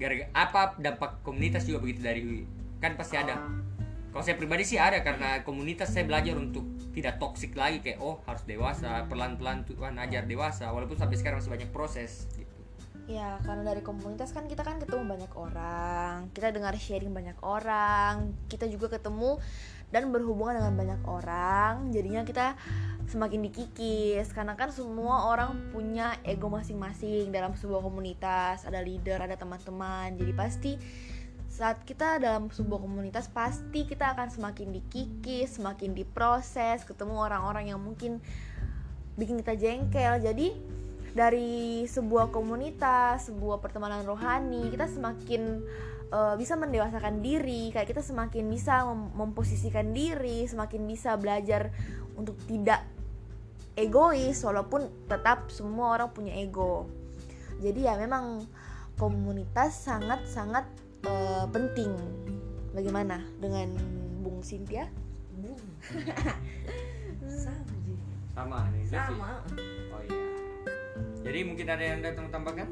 gara 0.00 0.14
apa 0.32 0.80
dampak 0.80 1.20
komunitas 1.20 1.68
juga 1.68 1.84
begitu 1.84 2.00
dari 2.00 2.22
kan 2.80 2.96
pasti 2.96 3.18
ada 3.20 3.36
kalau 4.18 4.26
saya 4.26 4.34
pribadi 4.34 4.66
sih 4.66 4.82
ada 4.82 4.98
karena 5.06 5.46
komunitas 5.46 5.94
saya 5.94 6.02
belajar 6.02 6.34
untuk 6.34 6.66
tidak 6.90 7.22
toksik 7.22 7.54
lagi 7.54 7.78
kayak 7.78 8.02
oh 8.02 8.18
harus 8.26 8.42
dewasa 8.50 9.06
pelan-pelan 9.06 9.62
Tuhan 9.62 9.94
ajar 9.94 10.26
dewasa 10.26 10.74
walaupun 10.74 10.98
sampai 10.98 11.22
sekarang 11.22 11.38
masih 11.38 11.54
banyak 11.54 11.70
proses 11.70 12.26
gitu 12.34 12.50
Ya, 13.06 13.40
karena 13.46 13.72
dari 13.72 13.80
komunitas 13.80 14.36
kan 14.36 14.50
kita 14.50 14.60
kan 14.66 14.76
ketemu 14.82 15.16
banyak 15.16 15.32
orang, 15.32 16.28
kita 16.36 16.52
dengar 16.52 16.76
sharing 16.76 17.14
banyak 17.14 17.40
orang, 17.40 18.36
kita 18.52 18.68
juga 18.68 19.00
ketemu 19.00 19.40
dan 19.88 20.12
berhubungan 20.12 20.60
dengan 20.60 20.74
banyak 20.76 21.02
orang, 21.08 21.88
jadinya 21.88 22.20
kita 22.28 22.58
semakin 23.08 23.48
dikikis 23.48 24.28
karena 24.36 24.60
kan 24.60 24.68
semua 24.68 25.24
orang 25.32 25.72
punya 25.72 26.20
ego 26.20 26.52
masing-masing 26.52 27.32
dalam 27.32 27.56
sebuah 27.56 27.80
komunitas, 27.80 28.68
ada 28.68 28.84
leader, 28.84 29.24
ada 29.24 29.40
teman-teman. 29.40 30.12
Jadi 30.12 30.32
pasti 30.36 30.72
saat 31.58 31.82
kita 31.82 32.22
dalam 32.22 32.54
sebuah 32.54 32.78
komunitas 32.78 33.26
pasti 33.26 33.82
kita 33.82 34.14
akan 34.14 34.30
semakin 34.30 34.70
dikikis, 34.78 35.58
semakin 35.58 35.90
diproses, 35.90 36.86
ketemu 36.86 37.18
orang-orang 37.18 37.74
yang 37.74 37.82
mungkin 37.82 38.22
bikin 39.18 39.42
kita 39.42 39.58
jengkel. 39.58 40.22
Jadi 40.22 40.54
dari 41.18 41.82
sebuah 41.82 42.30
komunitas, 42.30 43.26
sebuah 43.26 43.58
pertemanan 43.58 44.06
rohani, 44.06 44.70
kita 44.70 44.86
semakin 44.86 45.66
uh, 46.14 46.38
bisa 46.38 46.54
mendewasakan 46.54 47.26
diri, 47.26 47.74
kayak 47.74 47.90
kita 47.90 48.06
semakin 48.06 48.46
bisa 48.46 48.86
mem 48.86 49.10
memposisikan 49.18 49.90
diri, 49.90 50.46
semakin 50.46 50.86
bisa 50.86 51.18
belajar 51.18 51.74
untuk 52.14 52.38
tidak 52.46 52.86
egois 53.74 54.38
walaupun 54.46 54.86
tetap 55.10 55.50
semua 55.50 55.98
orang 55.98 56.14
punya 56.14 56.38
ego. 56.38 56.86
Jadi 57.58 57.82
ya 57.82 57.98
memang 57.98 58.46
komunitas 58.94 59.74
sangat-sangat 59.90 60.86
uh, 61.06 61.44
penting. 61.52 61.92
Bagaimana 62.74 63.22
dengan 63.38 63.74
Bung 64.22 64.42
Cynthia? 64.42 64.90
sama 67.28 67.62
Ji. 67.86 67.94
sama 68.34 68.58
nih 68.74 68.84
sama 68.90 69.30
oh 69.94 70.02
iya 70.04 70.26
jadi 71.22 71.38
mungkin 71.46 71.66
ada 71.68 71.82
yang 71.82 71.96
anda 72.02 72.10
mau 72.18 72.30
tambahkan 72.30 72.68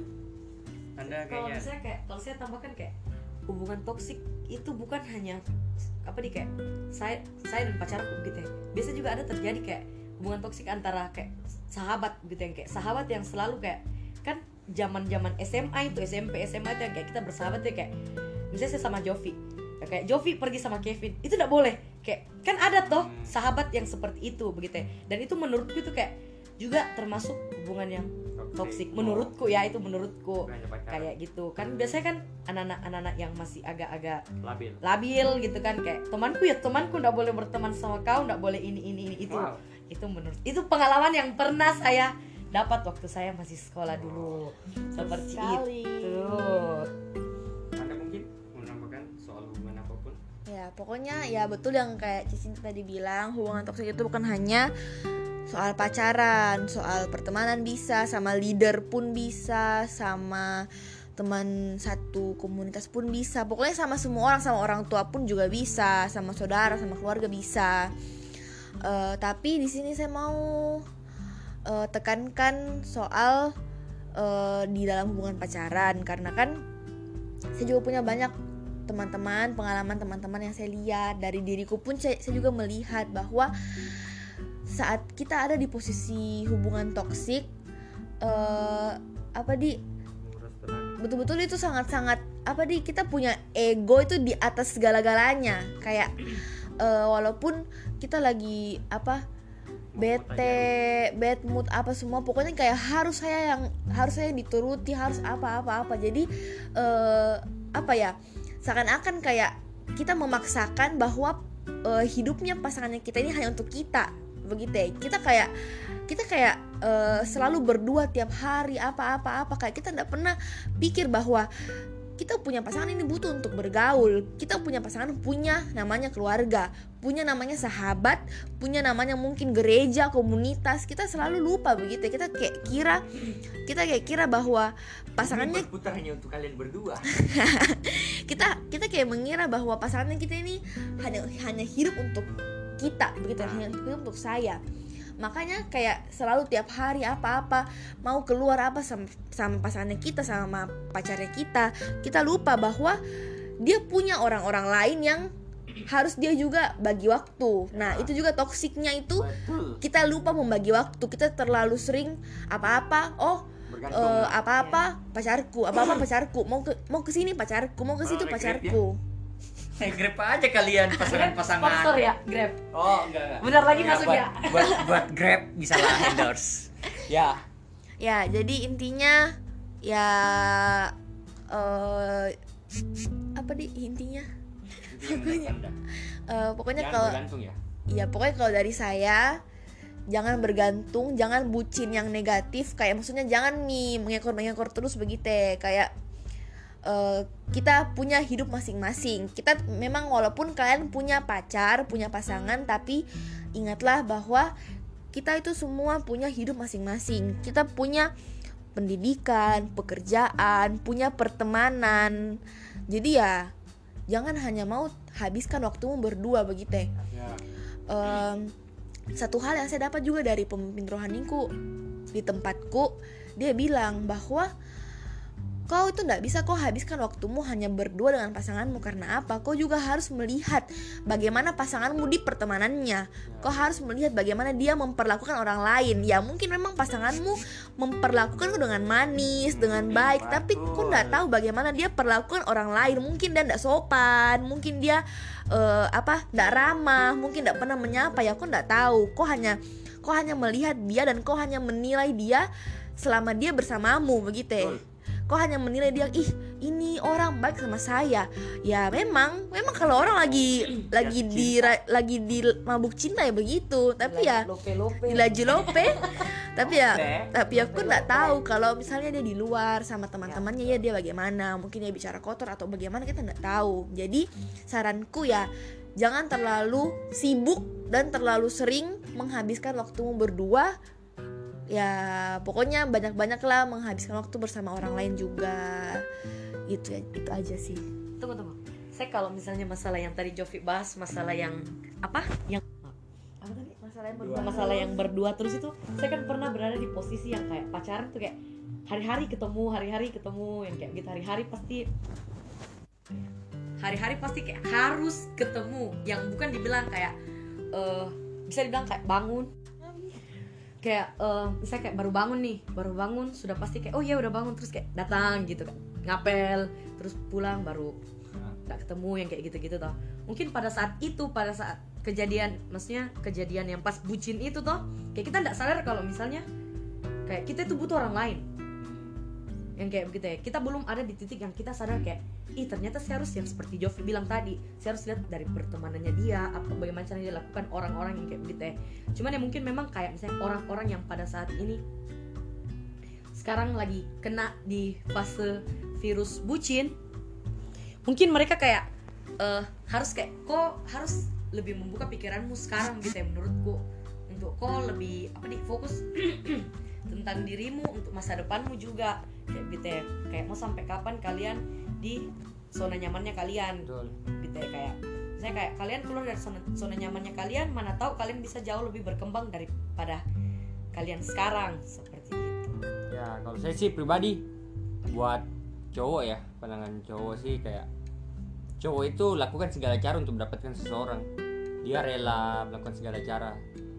anda 0.97 1.19
kalau 1.29 1.47
kayaknya 1.49 1.61
saya 1.61 1.79
kayak 1.85 2.01
kalau 2.09 2.21
saya 2.21 2.35
tambahkan 2.41 2.73
kayak 2.75 2.95
hubungan 3.47 3.79
toksik 3.87 4.19
itu 4.51 4.71
bukan 4.75 5.03
hanya 5.07 5.39
apa 6.07 6.19
nih 6.23 6.33
kayak 6.33 6.51
saya 6.91 7.23
saya 7.47 7.71
dan 7.71 7.77
pacarku 7.79 8.15
gitu 8.27 8.39
ya 8.43 8.49
biasa 8.75 8.91
juga 8.95 9.09
ada 9.15 9.23
terjadi 9.27 9.61
kayak 9.63 9.83
hubungan 10.19 10.41
toksik 10.43 10.67
antara 10.67 11.11
kayak 11.13 11.31
sahabat 11.71 12.17
gitu 12.27 12.41
yang 12.41 12.55
kayak 12.57 12.71
sahabat 12.71 13.07
yang 13.11 13.25
selalu 13.27 13.61
kayak 13.63 13.81
kan 14.23 14.43
zaman 14.75 15.07
zaman 15.07 15.33
SMA 15.43 15.95
itu 15.95 15.99
SMP 16.03 16.43
SMA 16.47 16.75
itu 16.75 16.83
yang 16.91 16.95
kayak 16.95 17.09
kita 17.15 17.21
bersahabat 17.23 17.63
ya 17.63 17.73
kayak 17.75 17.91
misalnya 18.51 18.71
saya 18.75 18.83
sama 18.83 18.99
Jovi. 19.03 19.33
Ya, 19.77 19.85
kayak 19.85 20.05
Jovi 20.09 20.41
pergi 20.41 20.59
sama 20.59 20.81
Kevin 20.81 21.15
itu 21.21 21.37
tidak 21.37 21.53
boleh. 21.53 21.77
Kayak 22.01 22.33
kan 22.43 22.57
ada 22.59 22.81
toh 22.89 23.07
sahabat 23.23 23.69
yang 23.77 23.85
seperti 23.85 24.35
itu 24.35 24.49
begitu 24.51 24.83
ya. 24.83 24.87
Dan 25.07 25.19
itu 25.23 25.37
menurutku 25.37 25.77
itu 25.77 25.93
kayak 25.93 26.17
juga 26.57 26.89
termasuk 26.97 27.37
hubungan 27.63 28.01
yang 28.01 28.07
toksik 28.57 28.89
menurutku 28.97 29.53
ya 29.53 29.69
itu 29.69 29.77
menurutku. 29.77 30.49
Bukannya 30.49 30.69
pacaran. 30.73 30.93
kayak 30.97 31.15
gitu. 31.21 31.45
Kan 31.53 31.77
biasanya 31.77 32.05
kan 32.09 32.17
anak-anak 32.49 32.79
anak-anak 32.89 33.15
yang 33.21 33.33
masih 33.37 33.61
agak-agak 33.69 34.25
labil. 34.41 34.73
labil 34.81 35.29
gitu 35.45 35.59
kan. 35.61 35.77
Kayak 35.85 36.09
temanku 36.09 36.43
ya 36.49 36.57
temanku 36.57 36.97
nggak 36.97 37.13
boleh 37.15 37.33
berteman 37.37 37.77
sama 37.77 38.01
kau 38.01 38.25
nggak 38.25 38.41
boleh 38.41 38.59
ini 38.59 38.81
ini 38.81 39.13
ini. 39.13 39.17
Itu 39.21 39.37
Wow. 39.37 39.61
itu 39.93 40.05
menurut 40.09 40.39
itu 40.43 40.61
pengalaman 40.67 41.13
yang 41.13 41.29
pernah 41.37 41.71
saya 41.77 42.17
dapat 42.57 42.89
waktu 42.89 43.05
saya 43.05 43.31
masih 43.37 43.61
sekolah 43.61 44.01
dulu 44.01 44.49
seperti 44.89 45.37
Sekali. 45.37 45.85
itu 45.85 46.25
anda 47.77 47.95
mungkin 48.01 48.23
menambahkan 48.57 49.03
soal 49.21 49.45
hubungan 49.53 49.77
apa 49.85 49.95
pun 50.01 50.13
Ya, 50.49 50.73
pokoknya 50.73 51.29
ya 51.29 51.45
betul 51.53 51.77
yang 51.77 52.01
kayak 52.01 52.33
Cici 52.33 52.49
tadi 52.57 52.81
bilang, 52.81 53.37
hubungan 53.37 53.67
toksik 53.67 53.93
itu 53.93 54.03
bukan 54.09 54.25
hanya 54.25 54.73
soal 55.45 55.77
pacaran, 55.77 56.65
soal 56.71 57.13
pertemanan 57.13 57.61
bisa, 57.61 58.09
sama 58.09 58.33
leader 58.33 58.89
pun 58.89 59.13
bisa, 59.13 59.85
sama 59.91 60.65
teman 61.13 61.77
satu 61.77 62.41
komunitas 62.41 62.89
pun 62.89 63.11
bisa. 63.13 63.45
Pokoknya 63.45 63.75
sama 63.77 64.01
semua 64.01 64.33
orang, 64.33 64.41
sama 64.41 64.59
orang 64.63 64.83
tua 64.89 65.11
pun 65.13 65.29
juga 65.29 65.51
bisa, 65.51 66.09
sama 66.09 66.33
saudara, 66.33 66.81
sama 66.81 66.97
keluarga 66.97 67.29
bisa. 67.29 67.93
Eh, 68.81 69.15
tapi 69.21 69.59
di 69.61 69.69
sini 69.69 69.93
saya 69.93 70.09
mau 70.09 70.79
eh, 71.67 71.87
tekankan 71.91 72.87
soal 72.87 73.53
eh, 74.15 74.63
di 74.71 74.87
dalam 74.87 75.13
hubungan 75.13 75.37
pacaran. 75.37 76.01
Karena 76.07 76.31
kan 76.33 76.63
saya 77.53 77.67
juga 77.67 77.81
punya 77.83 78.01
banyak 78.01 78.33
teman-teman 78.87 79.59
pengalaman 79.59 79.99
teman-teman 79.99 80.41
yang 80.51 80.55
saya 80.55 80.71
lihat. 80.71 81.19
Dari 81.19 81.43
diriku 81.43 81.77
pun 81.83 81.99
saya, 81.99 82.17
saya 82.23 82.39
juga 82.39 82.55
melihat 82.55 83.11
bahwa 83.11 83.51
saat 84.67 85.03
kita 85.15 85.47
ada 85.47 85.55
di 85.55 85.71
posisi 85.71 86.47
hubungan 86.47 86.95
toksik 86.95 87.47
eh, 88.23 88.93
apa 89.37 89.53
di 89.59 89.77
betul-betul 90.97 91.39
itu 91.45 91.55
sangat-sangat 91.61 92.19
apa 92.49 92.63
di 92.65 92.83
kita 92.83 93.07
punya 93.07 93.37
ego 93.53 94.01
itu 94.01 94.17
di 94.23 94.33
atas 94.39 94.79
segala-galanya. 94.79 95.61
Kayak 95.83 96.15
eh, 96.79 97.07
walaupun 97.07 97.67
kita 97.99 98.23
lagi 98.23 98.81
apa 98.89 99.36
bete, 99.97 101.11
bad 101.17 101.41
mood 101.49 101.67
apa 101.73 101.97
semua. 101.97 102.21
Pokoknya 102.21 102.53
kayak 102.53 102.77
harus 102.77 103.25
saya 103.25 103.57
yang 103.57 103.63
harus 103.91 104.21
saya 104.21 104.31
yang 104.31 104.39
dituruti 104.39 104.93
harus 104.93 105.19
apa 105.25 105.65
apa 105.65 105.83
apa. 105.83 105.95
Jadi 105.97 106.29
eh, 106.77 107.35
apa 107.73 107.93
ya 107.97 108.13
seakan-akan 108.61 109.25
kayak 109.25 109.57
kita 109.97 110.13
memaksakan 110.13 111.01
bahwa 111.01 111.41
eh, 111.67 112.05
hidupnya 112.05 112.61
pasangannya 112.61 113.01
kita 113.01 113.25
ini 113.25 113.33
hanya 113.33 113.57
untuk 113.57 113.73
kita. 113.73 114.13
Begitu 114.47 114.77
ya. 114.77 114.89
Kita 115.01 115.19
kayak 115.25 115.49
kita 116.05 116.23
kayak 116.29 116.55
eh, 116.85 117.21
selalu 117.25 117.65
berdua 117.65 118.13
tiap 118.13 118.31
hari 118.37 118.77
apa 118.77 119.17
apa 119.17 119.49
apa. 119.49 119.55
Kayak 119.57 119.81
kita 119.81 119.89
nggak 119.97 120.11
pernah 120.13 120.37
pikir 120.77 121.09
bahwa 121.09 121.49
kita 122.17 122.41
punya 122.41 122.65
pasangan 122.65 122.89
ini 122.89 123.05
butuh 123.05 123.33
untuk 123.33 123.53
bergaul. 123.57 124.25
Kita 124.37 124.61
punya 124.61 124.81
pasangan 124.85 125.17
punya 125.21 125.65
namanya 125.73 126.09
keluarga 126.13 126.73
punya 127.07 127.23
namanya 127.23 127.55
sahabat 127.55 128.19
punya 128.59 128.83
namanya 128.83 129.15
mungkin 129.15 129.55
gereja 129.55 130.11
komunitas 130.11 130.91
kita 130.91 131.07
selalu 131.07 131.39
lupa 131.39 131.79
begitu. 131.79 132.11
Kita 132.11 132.35
kayak 132.35 132.67
kira 132.67 133.07
kita 133.71 133.87
kayak 133.87 134.03
kira 134.03 134.27
bahwa 134.27 134.75
pasangannya 135.15 135.63
berputar 135.63 135.95
hanya 135.95 136.19
untuk 136.19 136.35
kalian 136.35 136.59
berdua. 136.59 136.99
Kita 138.31 138.59
kita 138.75 138.91
kayak 138.91 139.07
mengira 139.07 139.47
bahwa 139.47 139.79
pasangan 139.79 140.19
kita 140.19 140.35
ini 140.35 140.59
hanya 141.07 141.23
hanya 141.47 141.63
hidup 141.63 141.95
untuk 141.95 142.27
kita 142.75 143.15
begitu. 143.23 143.47
Ah. 143.47 143.55
hanya 143.55 143.71
hidup 143.71 144.03
untuk 144.03 144.19
saya. 144.19 144.59
Makanya 145.23 145.71
kayak 145.71 146.11
selalu 146.11 146.51
tiap 146.51 146.67
hari 146.75 147.07
apa-apa 147.07 147.71
mau 148.03 148.27
keluar 148.27 148.59
apa 148.59 148.83
sama, 148.83 149.07
sama 149.31 149.63
pasangannya 149.63 150.03
kita 150.03 150.27
sama 150.27 150.67
pacarnya 150.91 151.31
kita 151.31 151.71
kita 152.03 152.27
lupa 152.27 152.59
bahwa 152.59 152.99
dia 153.63 153.79
punya 153.79 154.19
orang-orang 154.19 154.67
lain 154.67 154.99
yang 155.07 155.21
harus 155.85 156.17
dia 156.17 156.33
juga 156.33 156.73
bagi 156.77 157.07
waktu. 157.07 157.69
Nah 157.73 157.95
Ya. 157.95 158.01
itu 158.01 158.17
juga 158.17 158.33
toksiknya 158.33 158.97
itu 158.97 159.21
kita 159.79 160.05
lupa 160.05 160.33
membagi 160.33 160.73
waktu. 160.73 161.03
Kita 161.03 161.33
terlalu 161.33 161.77
sering 161.77 162.17
apa-apa 162.47 163.15
oh 163.17 163.45
eh, 163.77 164.27
apa-apa 164.27 165.05
pacarku 165.13 165.65
apa-apa 165.65 165.95
pacarku. 166.03 166.41
Mau 166.45 166.61
ke 166.61 166.73
mau 166.89 167.05
ke 167.05 167.13
sini 167.13 167.33
pacarku 167.33 167.83
mau 167.83 167.95
ke 167.95 168.05
situ 168.05 168.25
Malah 168.25 168.37
regret 168.37 168.61
ya. 168.61 168.73
pacarku. 168.73 168.87
Eh, 169.77 169.93
grab 169.93 170.17
aja 170.17 170.49
kalian 170.49 170.89
pasangan-pasangan. 170.89 171.61
Sponsor 171.61 171.97
ya 172.01 172.17
Grab. 172.25 172.53
Oh 172.73 173.05
enggak 173.05 173.23
enggak. 173.29 173.41
Bentar 173.45 173.63
lagi 173.63 173.81
Enggak, 173.85 173.93
masuk 173.93 174.09
buat, 174.09 174.17
ya. 174.17 174.27
buat, 174.49 174.69
buat 174.89 175.05
grab 175.13 175.43
bisa 175.55 175.75
lah 175.77 175.93
endorse. 176.09 176.73
Ya. 177.13 177.37
Ya 178.01 178.25
jadi 178.25 178.65
intinya 178.65 179.37
ya 179.79 180.09
eh 181.47 182.29
apa 183.37 183.53
di 183.53 183.67
intinya 183.79 184.25
Anda. 185.15 185.71
Eh, 186.27 186.51
pokoknya 186.59 186.91
Jangan 186.91 186.95
kalau 187.31 187.39
ya. 187.39 187.53
ya 187.87 188.05
pokoknya 188.11 188.35
kalau 188.35 188.51
dari 188.51 188.73
saya 188.75 189.41
jangan 190.07 190.39
bergantung 190.39 191.19
jangan 191.19 191.51
bucin 191.51 191.91
yang 191.91 192.15
negatif 192.15 192.79
kayak 192.79 192.95
maksudnya 192.95 193.27
jangan 193.27 193.67
nih 193.67 193.99
mengekor 193.99 194.39
mengekor 194.39 194.71
terus 194.71 194.95
begitu 194.95 195.59
kayak 195.59 195.91
eh, 196.87 197.21
kita 197.55 197.95
punya 197.95 198.19
hidup 198.23 198.51
masing-masing. 198.51 199.31
Kita 199.31 199.59
memang 199.67 200.11
walaupun 200.11 200.55
kalian 200.55 200.91
punya 200.91 201.27
pacar 201.27 201.87
punya 201.87 202.11
pasangan 202.11 202.67
tapi 202.67 203.07
ingatlah 203.55 204.03
bahwa 204.03 204.55
kita 205.15 205.39
itu 205.39 205.57
semua 205.57 206.03
punya 206.03 206.29
hidup 206.29 206.59
masing-masing. 206.59 207.39
Kita 207.41 207.65
punya 207.65 208.13
pendidikan 208.77 209.73
pekerjaan 209.73 210.77
punya 210.85 211.17
pertemanan. 211.17 212.37
Jadi 212.85 213.17
ya 213.17 213.56
jangan 214.07 214.39
hanya 214.39 214.65
mau 214.67 214.91
habiskan 215.19 215.63
waktumu 215.67 215.99
berdua 215.99 216.47
begitu 216.47 216.87
ya. 216.87 216.89
Em, 217.87 218.51
satu 219.15 219.39
hal 219.39 219.63
yang 219.63 219.69
saya 219.71 219.87
dapat 219.87 220.03
juga 220.03 220.27
dari 220.27 220.43
pemimpin 220.43 220.87
rohaniku 220.87 221.51
di 222.11 222.23
tempatku 222.23 222.99
dia 223.37 223.53
bilang 223.53 224.09
bahwa 224.09 224.51
kau 225.67 225.91
itu 225.91 226.07
nggak 226.07 226.23
bisa 226.23 226.47
kau 226.47 226.55
habiskan 226.55 227.03
waktumu 227.03 227.43
hanya 227.43 227.67
berdua 227.67 228.15
dengan 228.15 228.31
pasanganmu. 228.31 228.79
Karena 228.79 229.21
apa? 229.21 229.43
Kau 229.43 229.53
juga 229.59 229.77
harus 229.77 230.09
melihat 230.15 230.63
bagaimana 231.03 231.59
pasanganmu 231.59 232.07
di 232.07 232.23
pertemanannya. 232.23 233.11
Kau 233.43 233.51
harus 233.51 233.83
melihat 233.83 234.15
bagaimana 234.15 234.55
dia 234.55 234.79
memperlakukan 234.79 235.37
orang 235.37 235.61
lain. 235.61 236.07
Ya 236.07 236.23
mungkin 236.23 236.55
memang 236.55 236.79
pasanganmu 236.79 237.35
memperlakukan 237.77 238.55
kau 238.55 238.61
dengan 238.63 238.83
manis 238.87 239.59
dengan 239.59 239.91
baik. 239.91 240.31
Tapi 240.31 240.55
kau 240.55 240.87
nggak 240.87 241.11
tahu 241.11 241.27
bagaimana 241.27 241.75
dia 241.75 241.91
perlakukan 241.91 242.47
orang 242.47 242.71
lain. 242.71 243.03
Mungkin 243.03 243.35
dia 243.35 243.43
nggak 243.43 243.61
sopan 243.61 244.47
mungkin 244.47 244.79
dia 244.79 245.03
eh, 245.51 245.87
apa 245.91 246.31
nggak 246.31 246.51
ramah 246.55 247.13
mungkin 247.19 247.43
nggak 247.43 247.59
pernah 247.59 247.75
menyapa. 247.75 248.23
Ya 248.23 248.39
kau 248.39 248.47
nggak 248.47 248.71
tahu. 248.71 249.11
Kau 249.19 249.27
hanya 249.27 249.59
kau 250.07 250.15
hanya 250.15 250.39
melihat 250.39 250.79
dia 250.87 251.03
dan 251.03 251.27
kau 251.27 251.35
hanya 251.35 251.59
menilai 251.59 252.15
dia 252.15 252.47
selama 252.95 253.35
dia 253.37 253.51
bersamamu 253.51 254.23
begitu. 254.23 254.55
Ya. 254.55 254.96
Kau 255.27 255.35
hanya 255.35 255.59
menilai 255.59 255.91
dia 255.91 256.07
ih 256.15 256.31
ini 256.63 257.03
orang 257.03 257.43
baik 257.43 257.59
sama 257.59 257.77
saya. 257.77 258.31
Ya 258.63 258.89
memang 258.89 259.51
memang 259.51 259.75
kalau 259.75 259.99
orang 259.99 260.17
lagi 260.17 260.87
lagi 260.89 261.27
di 261.27 261.59
lagi 261.91 262.23
di 262.23 262.41
mabuk 262.63 262.95
cinta 262.95 263.27
ya 263.27 263.35
begitu. 263.35 263.93
Tapi 263.99 264.23
ya 264.23 264.47
lope 264.47 264.73
lope. 264.79 265.05
dilaju 265.11 265.43
lope. 265.47 265.87
Tapi 266.57 266.75
ya 266.79 266.93
tapi 267.35 267.61
aku 267.61 267.85
nggak 267.85 268.09
tahu 268.09 268.41
kalau 268.41 268.73
misalnya 268.79 269.13
dia 269.13 269.25
di 269.27 269.37
luar 269.37 269.85
sama 269.85 270.09
teman-temannya 270.09 270.65
ya 270.65 270.79
dia 270.81 270.93
bagaimana 270.97 271.61
mungkin 271.61 271.85
dia 271.85 271.93
bicara 271.93 272.23
kotor 272.23 272.49
atau 272.49 272.65
bagaimana 272.71 273.05
kita 273.05 273.21
nggak 273.21 273.43
tahu. 273.45 273.91
Jadi 273.93 274.25
saranku 274.65 275.29
ya 275.29 275.51
jangan 275.99 276.31
terlalu 276.31 276.93
sibuk 277.13 277.61
dan 277.93 278.09
terlalu 278.09 278.49
sering 278.49 278.97
menghabiskan 279.17 279.77
waktumu 279.77 280.17
berdua 280.17 280.77
ya 281.67 281.91
pokoknya 282.47 282.87
banyak-banyak 282.87 283.41
lah 283.43 283.67
menghabiskan 283.67 284.19
waktu 284.19 284.37
bersama 284.39 284.75
orang 284.75 284.95
lain 284.95 285.13
juga. 285.19 285.99
Itu 286.71 286.95
ya 286.95 287.01
itu 287.03 287.31
aja 287.31 287.57
sih. 287.59 287.79
Tunggu 288.19 288.35
tunggu. 288.39 288.55
Saya 288.95 289.13
kalau 289.13 289.29
misalnya 289.29 289.69
masalah 289.69 290.01
yang 290.01 290.17
tadi 290.17 290.33
Jovi 290.33 290.63
bahas 290.63 290.97
masalah 290.97 291.37
yang 291.37 291.61
apa? 292.01 292.25
Yang 292.49 292.65
apa 293.43 293.53
tadi? 293.53 293.73
Masalah 293.83 294.07
yang 294.09 294.19
berdua. 294.19 294.37
masalah 294.43 294.75
yang 294.75 294.93
berdua 294.97 295.31
terus 295.39 295.53
itu 295.57 295.71
saya 295.97 296.09
kan 296.13 296.23
pernah 296.29 296.49
berada 296.53 296.77
di 296.77 296.89
posisi 296.91 297.33
yang 297.33 297.47
kayak 297.49 297.71
pacaran 297.71 298.11
tuh 298.11 298.21
kayak 298.23 298.37
hari-hari 298.87 299.25
ketemu 299.27 299.65
hari-hari 299.71 300.07
ketemu 300.15 300.51
yang 300.67 300.75
kayak 300.79 300.93
gitu. 300.95 301.09
Hari-hari 301.11 301.45
pasti 301.51 301.79
hari-hari 303.83 304.15
pasti 304.19 304.41
kayak 304.47 304.63
harus 304.67 305.31
ketemu. 305.35 305.95
Yang 306.07 306.21
bukan 306.35 306.49
dibilang 306.55 306.87
kayak 306.91 307.15
eh 307.75 308.07
bisa 308.47 308.63
dibilang 308.63 308.87
kayak 308.87 309.03
bangun 309.11 309.51
kayak 310.81 311.19
eh 311.19 311.47
misalnya 311.59 311.83
kayak 311.91 311.97
baru 311.99 312.11
bangun 312.13 312.39
nih 312.45 312.57
baru 312.71 312.93
bangun 312.95 313.33
sudah 313.33 313.57
pasti 313.59 313.83
kayak 313.83 313.97
oh 313.97 314.05
ya 314.05 314.21
udah 314.21 314.31
bangun 314.31 314.55
terus 314.55 314.71
kayak 314.71 314.93
datang 314.95 315.49
gitu 315.49 315.67
kan. 315.67 315.77
Ngapel 316.07 316.71
terus 317.03 317.15
pulang 317.33 317.67
baru 317.67 317.97
nggak 318.67 318.83
ketemu 318.83 319.11
yang 319.15 319.29
kayak 319.31 319.43
gitu-gitu 319.47 319.77
toh. 319.79 319.95
Mungkin 320.27 320.51
pada 320.51 320.71
saat 320.71 320.99
itu 320.99 321.31
pada 321.31 321.55
saat 321.55 321.79
kejadian 322.07 322.63
maksudnya 322.71 323.11
kejadian 323.19 323.67
yang 323.67 323.81
pas 323.83 323.99
bucin 324.07 324.39
itu 324.39 324.63
toh 324.63 324.87
kayak 325.11 325.27
kita 325.27 325.43
nggak 325.43 325.59
sadar 325.59 325.83
kalau 325.83 326.07
misalnya 326.07 326.39
kayak 327.27 327.43
kita 327.43 327.67
itu 327.67 327.75
butuh 327.75 327.99
orang 327.99 328.15
lain 328.15 328.39
yang 329.77 329.93
kayak 329.93 330.09
begitu 330.09 330.27
ya. 330.27 330.37
Kita 330.41 330.59
belum 330.65 330.89
ada 330.89 331.05
di 331.05 331.13
titik 331.13 331.45
yang 331.45 331.53
kita 331.53 331.77
sadar 331.77 332.01
kayak 332.01 332.25
ih 332.57 332.65
ternyata 332.65 332.97
saya 332.97 333.21
harus 333.21 333.31
yang 333.37 333.45
seperti 333.45 333.77
Jovi 333.77 334.03
bilang 334.03 334.25
tadi. 334.25 334.57
Saya 334.81 334.97
harus 334.97 335.05
lihat 335.05 335.21
dari 335.29 335.45
pertemanannya 335.45 336.13
dia 336.17 336.49
apa 336.49 336.73
bagaimana 336.73 337.05
cara 337.05 337.21
dia 337.21 337.35
lakukan 337.37 337.65
orang-orang 337.69 338.17
yang 338.17 338.27
kayak 338.33 338.43
begitu 338.49 338.63
ya. 338.65 338.75
Cuman 339.21 339.31
ya 339.37 339.41
mungkin 339.41 339.63
memang 339.63 339.87
kayak 339.93 340.17
misalnya 340.17 340.37
orang-orang 340.41 340.87
yang 340.97 341.03
pada 341.05 341.29
saat 341.29 341.53
ini 341.61 341.77
sekarang 343.37 343.77
lagi 343.77 344.03
kena 344.25 344.57
di 344.67 344.99
fase 345.13 345.63
virus 346.03 346.43
bucin 346.43 346.91
mungkin 348.09 348.35
mereka 348.35 348.59
kayak 348.59 348.89
eh, 349.39 349.63
harus 349.93 350.11
kayak 350.17 350.33
kok 350.49 350.81
harus 350.89 351.29
lebih 351.53 351.77
membuka 351.77 352.09
pikiranmu 352.09 352.57
sekarang? 352.57 352.99
Gitu 353.05 353.23
ya 353.23 353.27
menurutku. 353.29 353.77
Untuk 354.33 354.57
kok 354.57 354.89
lebih 354.89 355.33
apa 355.37 355.47
nih 355.53 355.61
fokus 355.69 356.01
tentang 357.07 357.47
dirimu 357.47 357.85
untuk 357.91 358.13
masa 358.13 358.39
depanmu 358.39 358.75
juga 358.77 359.23
kayak 359.47 359.65
gitu 359.73 359.87
ya 359.87 360.03
kayak 360.31 360.45
mau 360.51 360.59
sampai 360.59 360.83
kapan 360.85 361.17
kalian 361.23 361.59
di 362.03 362.29
zona 362.75 362.99
nyamannya 362.99 363.33
kalian 363.33 363.87
Betul. 363.87 364.07
gitu 364.43 364.57
ya 364.59 364.69
kayak 364.69 364.95
saya 365.37 365.53
kayak 365.53 365.73
kalian 365.77 366.01
keluar 366.03 366.25
dari 366.25 366.41
zona, 366.41 366.59
zona 366.73 366.95
nyamannya 366.97 367.33
kalian 367.37 367.69
mana 367.71 367.95
tahu 368.01 368.17
kalian 368.19 368.41
bisa 368.43 368.59
jauh 368.65 368.85
lebih 368.89 369.07
berkembang 369.07 369.53
daripada 369.53 370.25
kalian 370.97 371.21
sekarang 371.21 371.79
seperti 371.85 372.33
itu 372.33 372.37
Ya 373.17 373.41
kalau 373.41 373.57
saya 373.57 373.73
sih 373.73 373.89
pribadi 373.89 374.45
buat 375.13 375.41
cowok 375.97 376.23
ya 376.29 376.37
pandangan 376.61 377.01
cowok 377.01 377.35
sih 377.41 377.57
kayak 377.65 377.89
cowok 378.77 379.03
itu 379.09 379.27
lakukan 379.35 379.69
segala 379.73 379.97
cara 379.97 380.17
untuk 380.21 380.37
mendapatkan 380.37 380.73
seseorang. 380.77 381.21
Dia 381.87 382.05
rela 382.05 382.67
melakukan 382.69 382.95
segala 382.95 383.19
cara. 383.25 383.51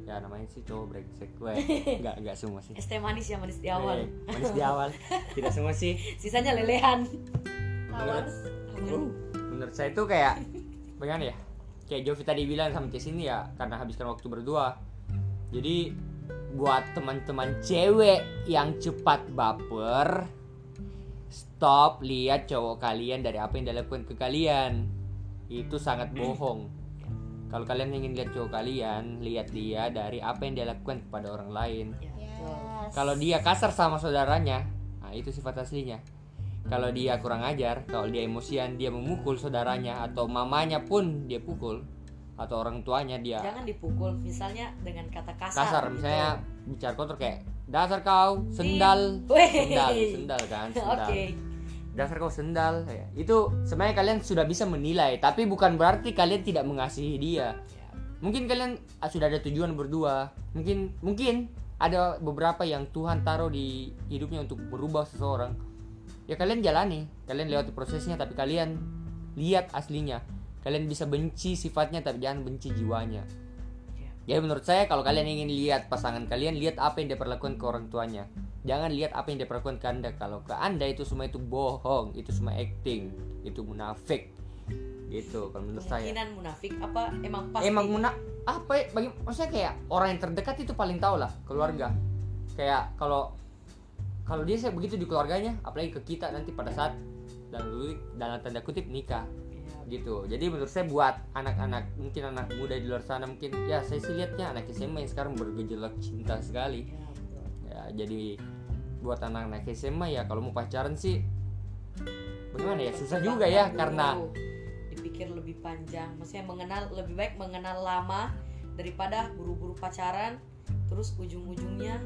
Ya 0.08 0.24
namanya 0.24 0.48
sih 0.48 0.64
cowok 0.64 0.86
brengsek 0.96 1.32
gue. 1.36 1.54
Enggak 2.00 2.16
enggak 2.24 2.38
semua 2.40 2.64
sih. 2.64 2.72
es 2.80 2.88
teh 2.88 2.96
manis 2.96 3.28
ya 3.28 3.36
manis 3.36 3.60
di 3.60 3.68
awal 3.68 4.08
manis 4.24 4.56
di 4.56 4.64
awal. 4.64 4.90
Tidak 5.36 5.52
semua 5.52 5.76
sih. 5.76 6.00
sisanya 6.16 6.56
lelehan 6.56 7.04
tawar 7.92 8.24
Uh, 8.78 9.10
menurut 9.34 9.74
saya 9.74 9.90
itu 9.90 10.06
kayak 10.06 10.38
bagaimana 11.02 11.34
ya? 11.34 11.36
Kayak 11.90 12.02
Jovi 12.06 12.22
tadi 12.22 12.46
bilang 12.46 12.70
sama 12.70 12.94
Cis 12.94 13.10
ini 13.10 13.26
ya 13.26 13.50
karena 13.58 13.82
habiskan 13.82 14.06
waktu 14.14 14.30
berdua. 14.30 14.78
Jadi 15.50 15.98
buat 16.54 16.86
teman-teman 16.94 17.58
cewek 17.66 18.46
yang 18.46 18.78
cepat 18.78 19.26
baper, 19.34 20.30
stop 21.34 22.06
lihat 22.06 22.46
cowok 22.46 22.78
kalian 22.78 23.26
dari 23.26 23.42
apa 23.42 23.58
yang 23.58 23.66
dia 23.66 23.82
lakukan 23.82 24.06
ke 24.06 24.14
kalian. 24.14 24.86
Itu 25.50 25.82
sangat 25.82 26.14
bohong. 26.14 26.77
Kalau 27.48 27.64
kalian 27.64 27.96
ingin 27.96 28.12
lihat 28.12 28.36
cowok 28.36 28.52
kalian, 28.60 29.24
lihat 29.24 29.48
dia 29.56 29.88
dari 29.88 30.20
apa 30.20 30.44
yang 30.44 30.54
dia 30.60 30.66
lakukan 30.68 31.00
kepada 31.08 31.32
orang 31.32 31.52
lain. 31.52 31.86
ya, 32.04 32.12
yes. 32.20 32.92
Kalau 32.92 33.16
dia 33.16 33.40
kasar 33.40 33.72
sama 33.72 33.96
saudaranya, 33.96 34.68
nah 35.00 35.16
itu 35.16 35.32
sifat 35.32 35.64
aslinya. 35.64 36.04
Kalau 36.68 36.92
dia 36.92 37.16
kurang 37.24 37.48
ajar, 37.48 37.88
kalau 37.88 38.12
dia 38.12 38.28
emosian, 38.28 38.76
dia 38.76 38.92
memukul 38.92 39.40
saudaranya 39.40 40.04
atau 40.04 40.28
mamanya 40.28 40.84
pun 40.84 41.24
dia 41.32 41.40
pukul 41.40 41.88
atau 42.38 42.62
orang 42.62 42.86
tuanya 42.86 43.18
dia 43.18 43.42
jangan 43.42 43.66
dipukul 43.66 44.14
misalnya 44.22 44.70
dengan 44.86 45.10
kata 45.10 45.34
kasar, 45.42 45.58
kasar. 45.58 45.84
gitu. 45.90 45.94
Misalnya 45.98 46.30
bicara 46.70 46.94
kotor 46.94 47.18
kayak 47.18 47.42
dasar 47.66 48.00
kau 48.06 48.46
sendal, 48.54 49.26
sendal, 49.26 49.92
sendal 49.98 50.42
kan, 50.46 50.70
sendal. 50.78 51.10
oke 51.10 51.47
Dasar 51.98 52.22
kau 52.22 52.30
sendal. 52.30 52.86
Ya, 52.86 53.10
Itu 53.18 53.50
sebenarnya 53.66 53.98
kalian 53.98 54.18
sudah 54.22 54.46
bisa 54.46 54.70
menilai, 54.70 55.18
tapi 55.18 55.50
bukan 55.50 55.82
berarti 55.82 56.14
kalian 56.14 56.46
tidak 56.46 56.64
mengasihi 56.70 57.18
dia. 57.18 57.58
Ya, 57.58 57.88
Mungkin 58.22 58.46
kalian 58.46 58.78
ah, 59.02 59.10
sudah 59.10 59.34
ada 59.34 59.42
tujuan 59.42 59.74
berdua. 59.74 60.30
Mungkin 60.54 60.94
mungkin 61.02 61.50
ada 61.82 62.22
beberapa 62.22 62.66
yang 62.66 62.90
Tuhan 62.90 63.22
taruh 63.22 63.50
di 63.50 63.94
hidupnya 64.14 64.46
untuk 64.46 64.62
berubah 64.70 65.10
seseorang. 65.10 65.54
Ya 66.30 66.38
kalian 66.38 66.62
jalani, 66.62 67.10
kalian 67.26 67.50
lewati 67.50 67.74
prosesnya 67.74 68.14
tapi 68.14 68.38
kalian 68.38 68.78
lihat 69.38 69.74
aslinya. 69.74 70.22
Kalian 70.66 70.90
bisa 70.90 71.10
benci 71.10 71.58
sifatnya 71.58 72.06
tapi 72.06 72.22
jangan 72.22 72.46
benci 72.46 72.74
jiwanya. 72.74 73.24
Ya. 74.28 74.38
Ya 74.38 74.44
menurut 74.44 74.68
saya 74.68 74.86
kalau 74.92 75.02
kalian 75.08 75.26
ingin 75.26 75.50
lihat 75.50 75.88
pasangan 75.88 76.28
kalian, 76.28 76.60
lihat 76.60 76.78
apa 76.78 77.00
yang 77.00 77.16
dia 77.16 77.20
perlakukan 77.20 77.56
ke 77.56 77.64
orang 77.64 77.88
tuanya. 77.88 78.28
Jangan 78.68 78.92
lihat 78.92 79.16
apa 79.16 79.32
yang 79.32 79.40
dia 79.40 79.48
perlakukan 79.48 79.80
ke 79.80 79.88
anda. 79.88 80.12
Kalau 80.20 80.44
ke 80.44 80.52
anda 80.52 80.84
itu 80.84 81.08
semua 81.08 81.32
itu 81.32 81.40
bohong, 81.40 82.12
itu 82.20 82.36
semua 82.36 82.54
acting, 82.60 83.16
itu 83.48 83.64
munafik. 83.64 84.36
Gitu 85.08 85.48
kalau 85.56 85.64
menurut 85.64 85.88
saya. 85.88 86.04
kemungkinan 86.04 86.30
munafik 86.36 86.72
apa 86.84 87.02
emang 87.24 87.44
pasti 87.56 87.64
Emang 87.72 87.86
muna 87.88 88.10
apa 88.44 88.72
ya, 88.76 88.86
bagi 88.92 89.08
maksudnya 89.24 89.50
kayak 89.56 89.74
orang 89.88 90.08
yang 90.12 90.20
terdekat 90.20 90.56
itu 90.60 90.76
paling 90.76 91.00
tahu 91.00 91.16
lah 91.16 91.32
keluarga. 91.48 91.96
Kayak 92.60 92.92
kalau 93.00 93.32
kalau 94.28 94.44
dia 94.44 94.60
saya 94.60 94.76
begitu 94.76 95.00
di 95.00 95.08
keluarganya, 95.08 95.56
apalagi 95.64 95.96
ke 95.96 96.04
kita 96.04 96.28
nanti 96.36 96.52
pada 96.52 96.76
saat 96.76 97.00
kutip- 97.48 98.04
dalam 98.20 98.44
tanda 98.44 98.60
kutip 98.60 98.84
nikah 98.92 99.24
gitu. 99.88 100.28
Jadi 100.28 100.52
menurut 100.52 100.68
saya 100.68 100.86
buat 100.86 101.16
anak-anak 101.32 101.96
mungkin 101.96 102.24
anak 102.36 102.52
muda 102.60 102.76
di 102.76 102.86
luar 102.88 103.04
sana 103.04 103.24
mungkin 103.24 103.56
ya 103.72 103.80
saya 103.84 104.04
sih 104.04 104.14
lihatnya 104.14 104.52
anak 104.52 104.68
SMA 104.76 105.08
yang 105.08 105.12
sekarang 105.12 105.34
bergejolak 105.40 105.96
cinta 106.04 106.40
sekali. 106.44 106.92
ya, 106.92 107.08
betul. 107.16 107.46
Ya 107.68 107.82
jadi 107.96 108.22
buat 109.02 109.24
anak-anak 109.24 109.64
SMA 109.72 110.20
ya 110.20 110.22
kalau 110.28 110.44
mau 110.44 110.54
pacaran 110.54 110.98
sih 110.98 111.24
bagaimana 112.54 112.82
ya 112.90 112.94
susah 112.94 113.20
juga 113.22 113.46
ya 113.46 113.70
Dulu, 113.70 113.78
karena 113.78 114.08
dipikir 114.92 115.28
lebih 115.30 115.62
panjang 115.62 116.10
maksudnya 116.18 116.46
mengenal 116.46 116.82
lebih 116.92 117.14
baik 117.14 117.34
mengenal 117.38 117.78
lama 117.86 118.34
daripada 118.76 119.30
buru-buru 119.38 119.78
pacaran 119.78 120.42
terus 120.90 121.14
ujung-ujungnya 121.18 122.02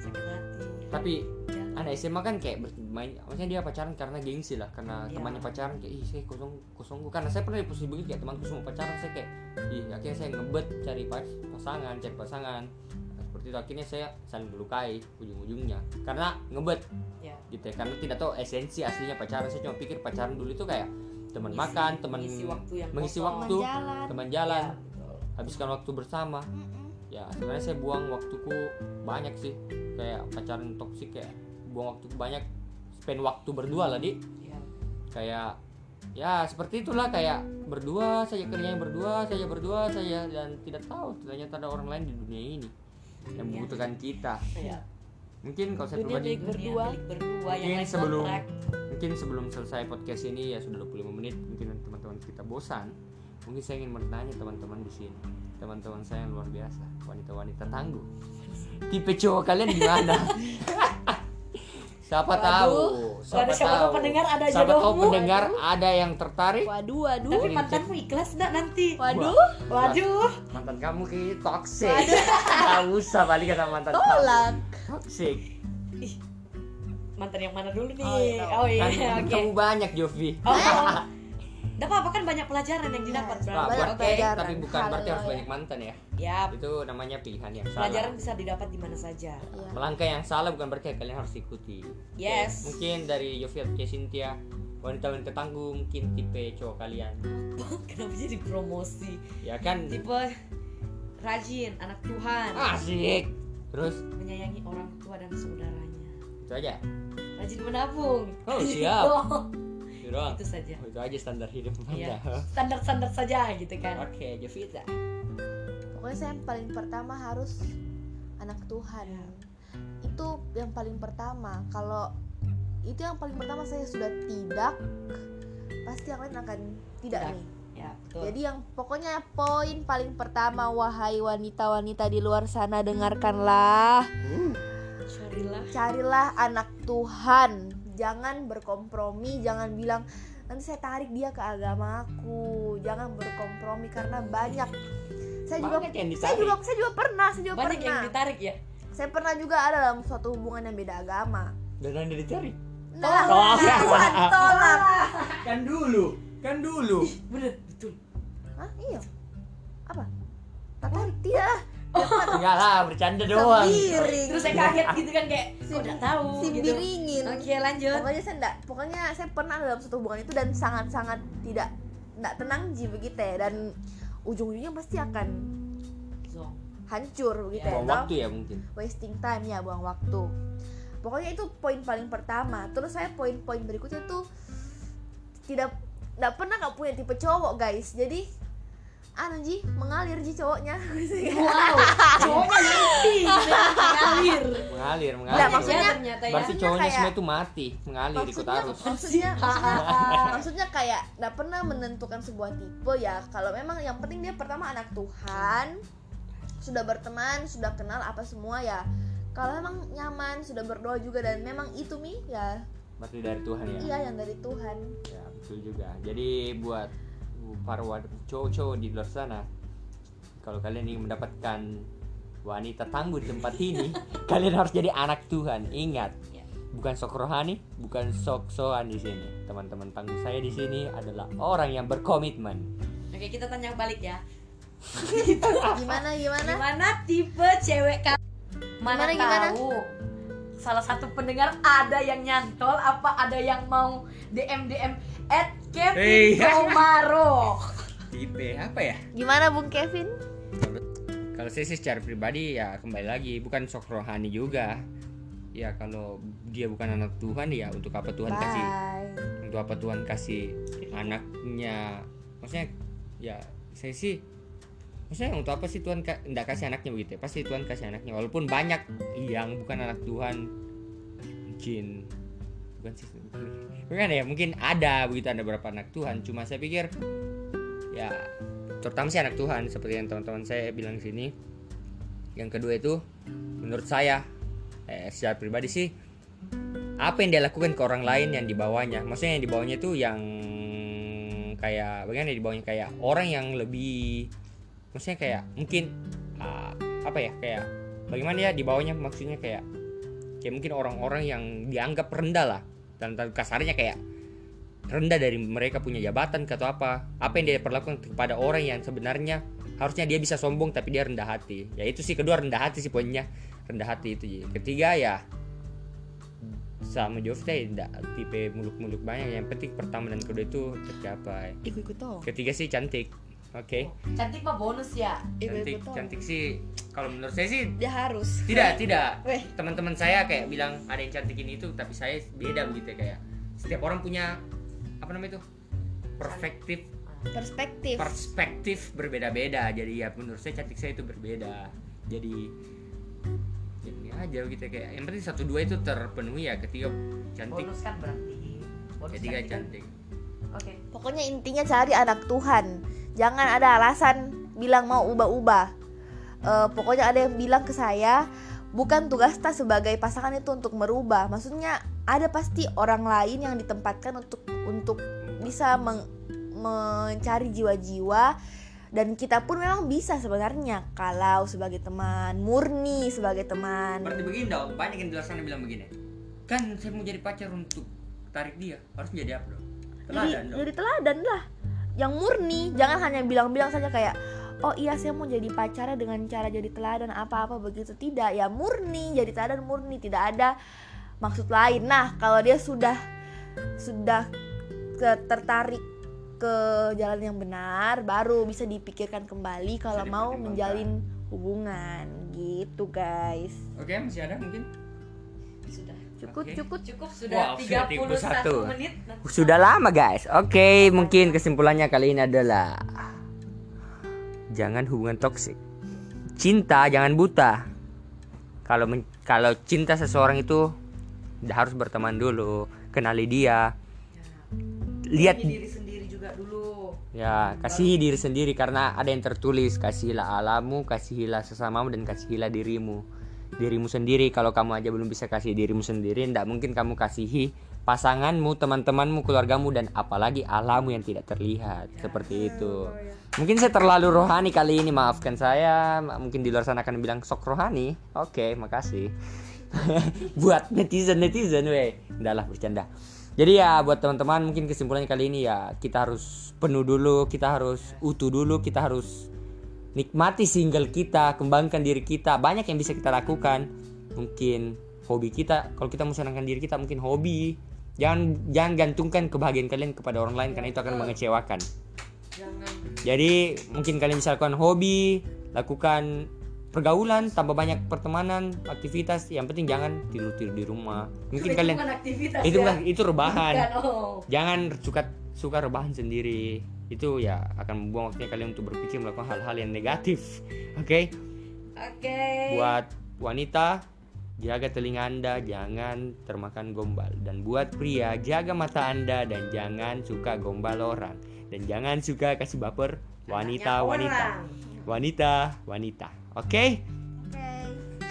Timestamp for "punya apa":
334.00-335.10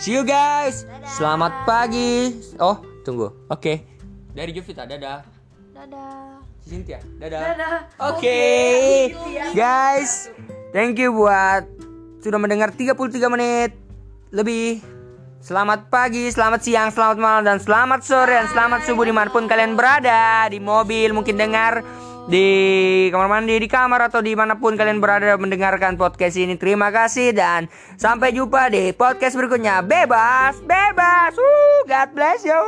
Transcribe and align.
See 0.01 0.17
you 0.17 0.25
guys. 0.25 0.89
Dadah. 0.89 1.05
selamat 1.13 1.53
pagi. 1.69 2.33
Oh 2.57 2.81
tunggu. 3.05 3.29
Oke. 3.45 3.85
Dari 4.33 4.49
Jovita 4.55 4.89
dadah. 4.89 5.21
Dadah 5.75 6.40
Cynthia. 6.71 7.03
Dadah. 7.19 7.41
Dadah. 7.51 7.75
Oke, 8.15 8.39
Cynthia. 9.11 9.51
guys, 9.51 10.31
thank 10.71 10.95
you 10.95 11.11
buat 11.11 11.67
sudah 12.23 12.39
mendengar 12.39 12.71
33 12.71 12.95
menit. 13.27 13.75
Lebih. 14.31 14.79
Selamat 15.41 15.89
pagi, 15.89 16.29
selamat 16.29 16.61
siang, 16.61 16.93
selamat 16.93 17.17
malam, 17.17 17.41
dan 17.41 17.57
selamat 17.57 18.05
sore, 18.05 18.29
dan 18.29 18.45
selamat 18.45 18.85
subuh 18.85 19.09
di 19.09 19.09
mana 19.09 19.33
pun 19.33 19.49
kalian 19.49 19.73
berada. 19.73 20.45
Di 20.45 20.61
mobil 20.61 21.17
mungkin 21.17 21.33
dengar, 21.33 21.81
di 22.29 23.09
kamar 23.09 23.25
mandi, 23.25 23.57
di 23.57 23.65
kamar, 23.65 24.05
atau 24.05 24.21
di 24.21 24.37
mana 24.37 24.61
pun 24.61 24.77
kalian 24.77 25.01
berada 25.01 25.33
mendengarkan 25.41 25.97
podcast 25.97 26.37
ini. 26.37 26.61
Terima 26.61 26.93
kasih 26.93 27.33
dan 27.33 27.65
sampai 27.97 28.37
jumpa 28.37 28.69
di 28.69 28.93
podcast 28.93 29.33
berikutnya. 29.33 29.81
Bebas, 29.81 30.61
bebas, 30.61 31.33
Woo, 31.33 31.89
God 31.89 32.09
bless 32.13 32.45
you 32.45 32.61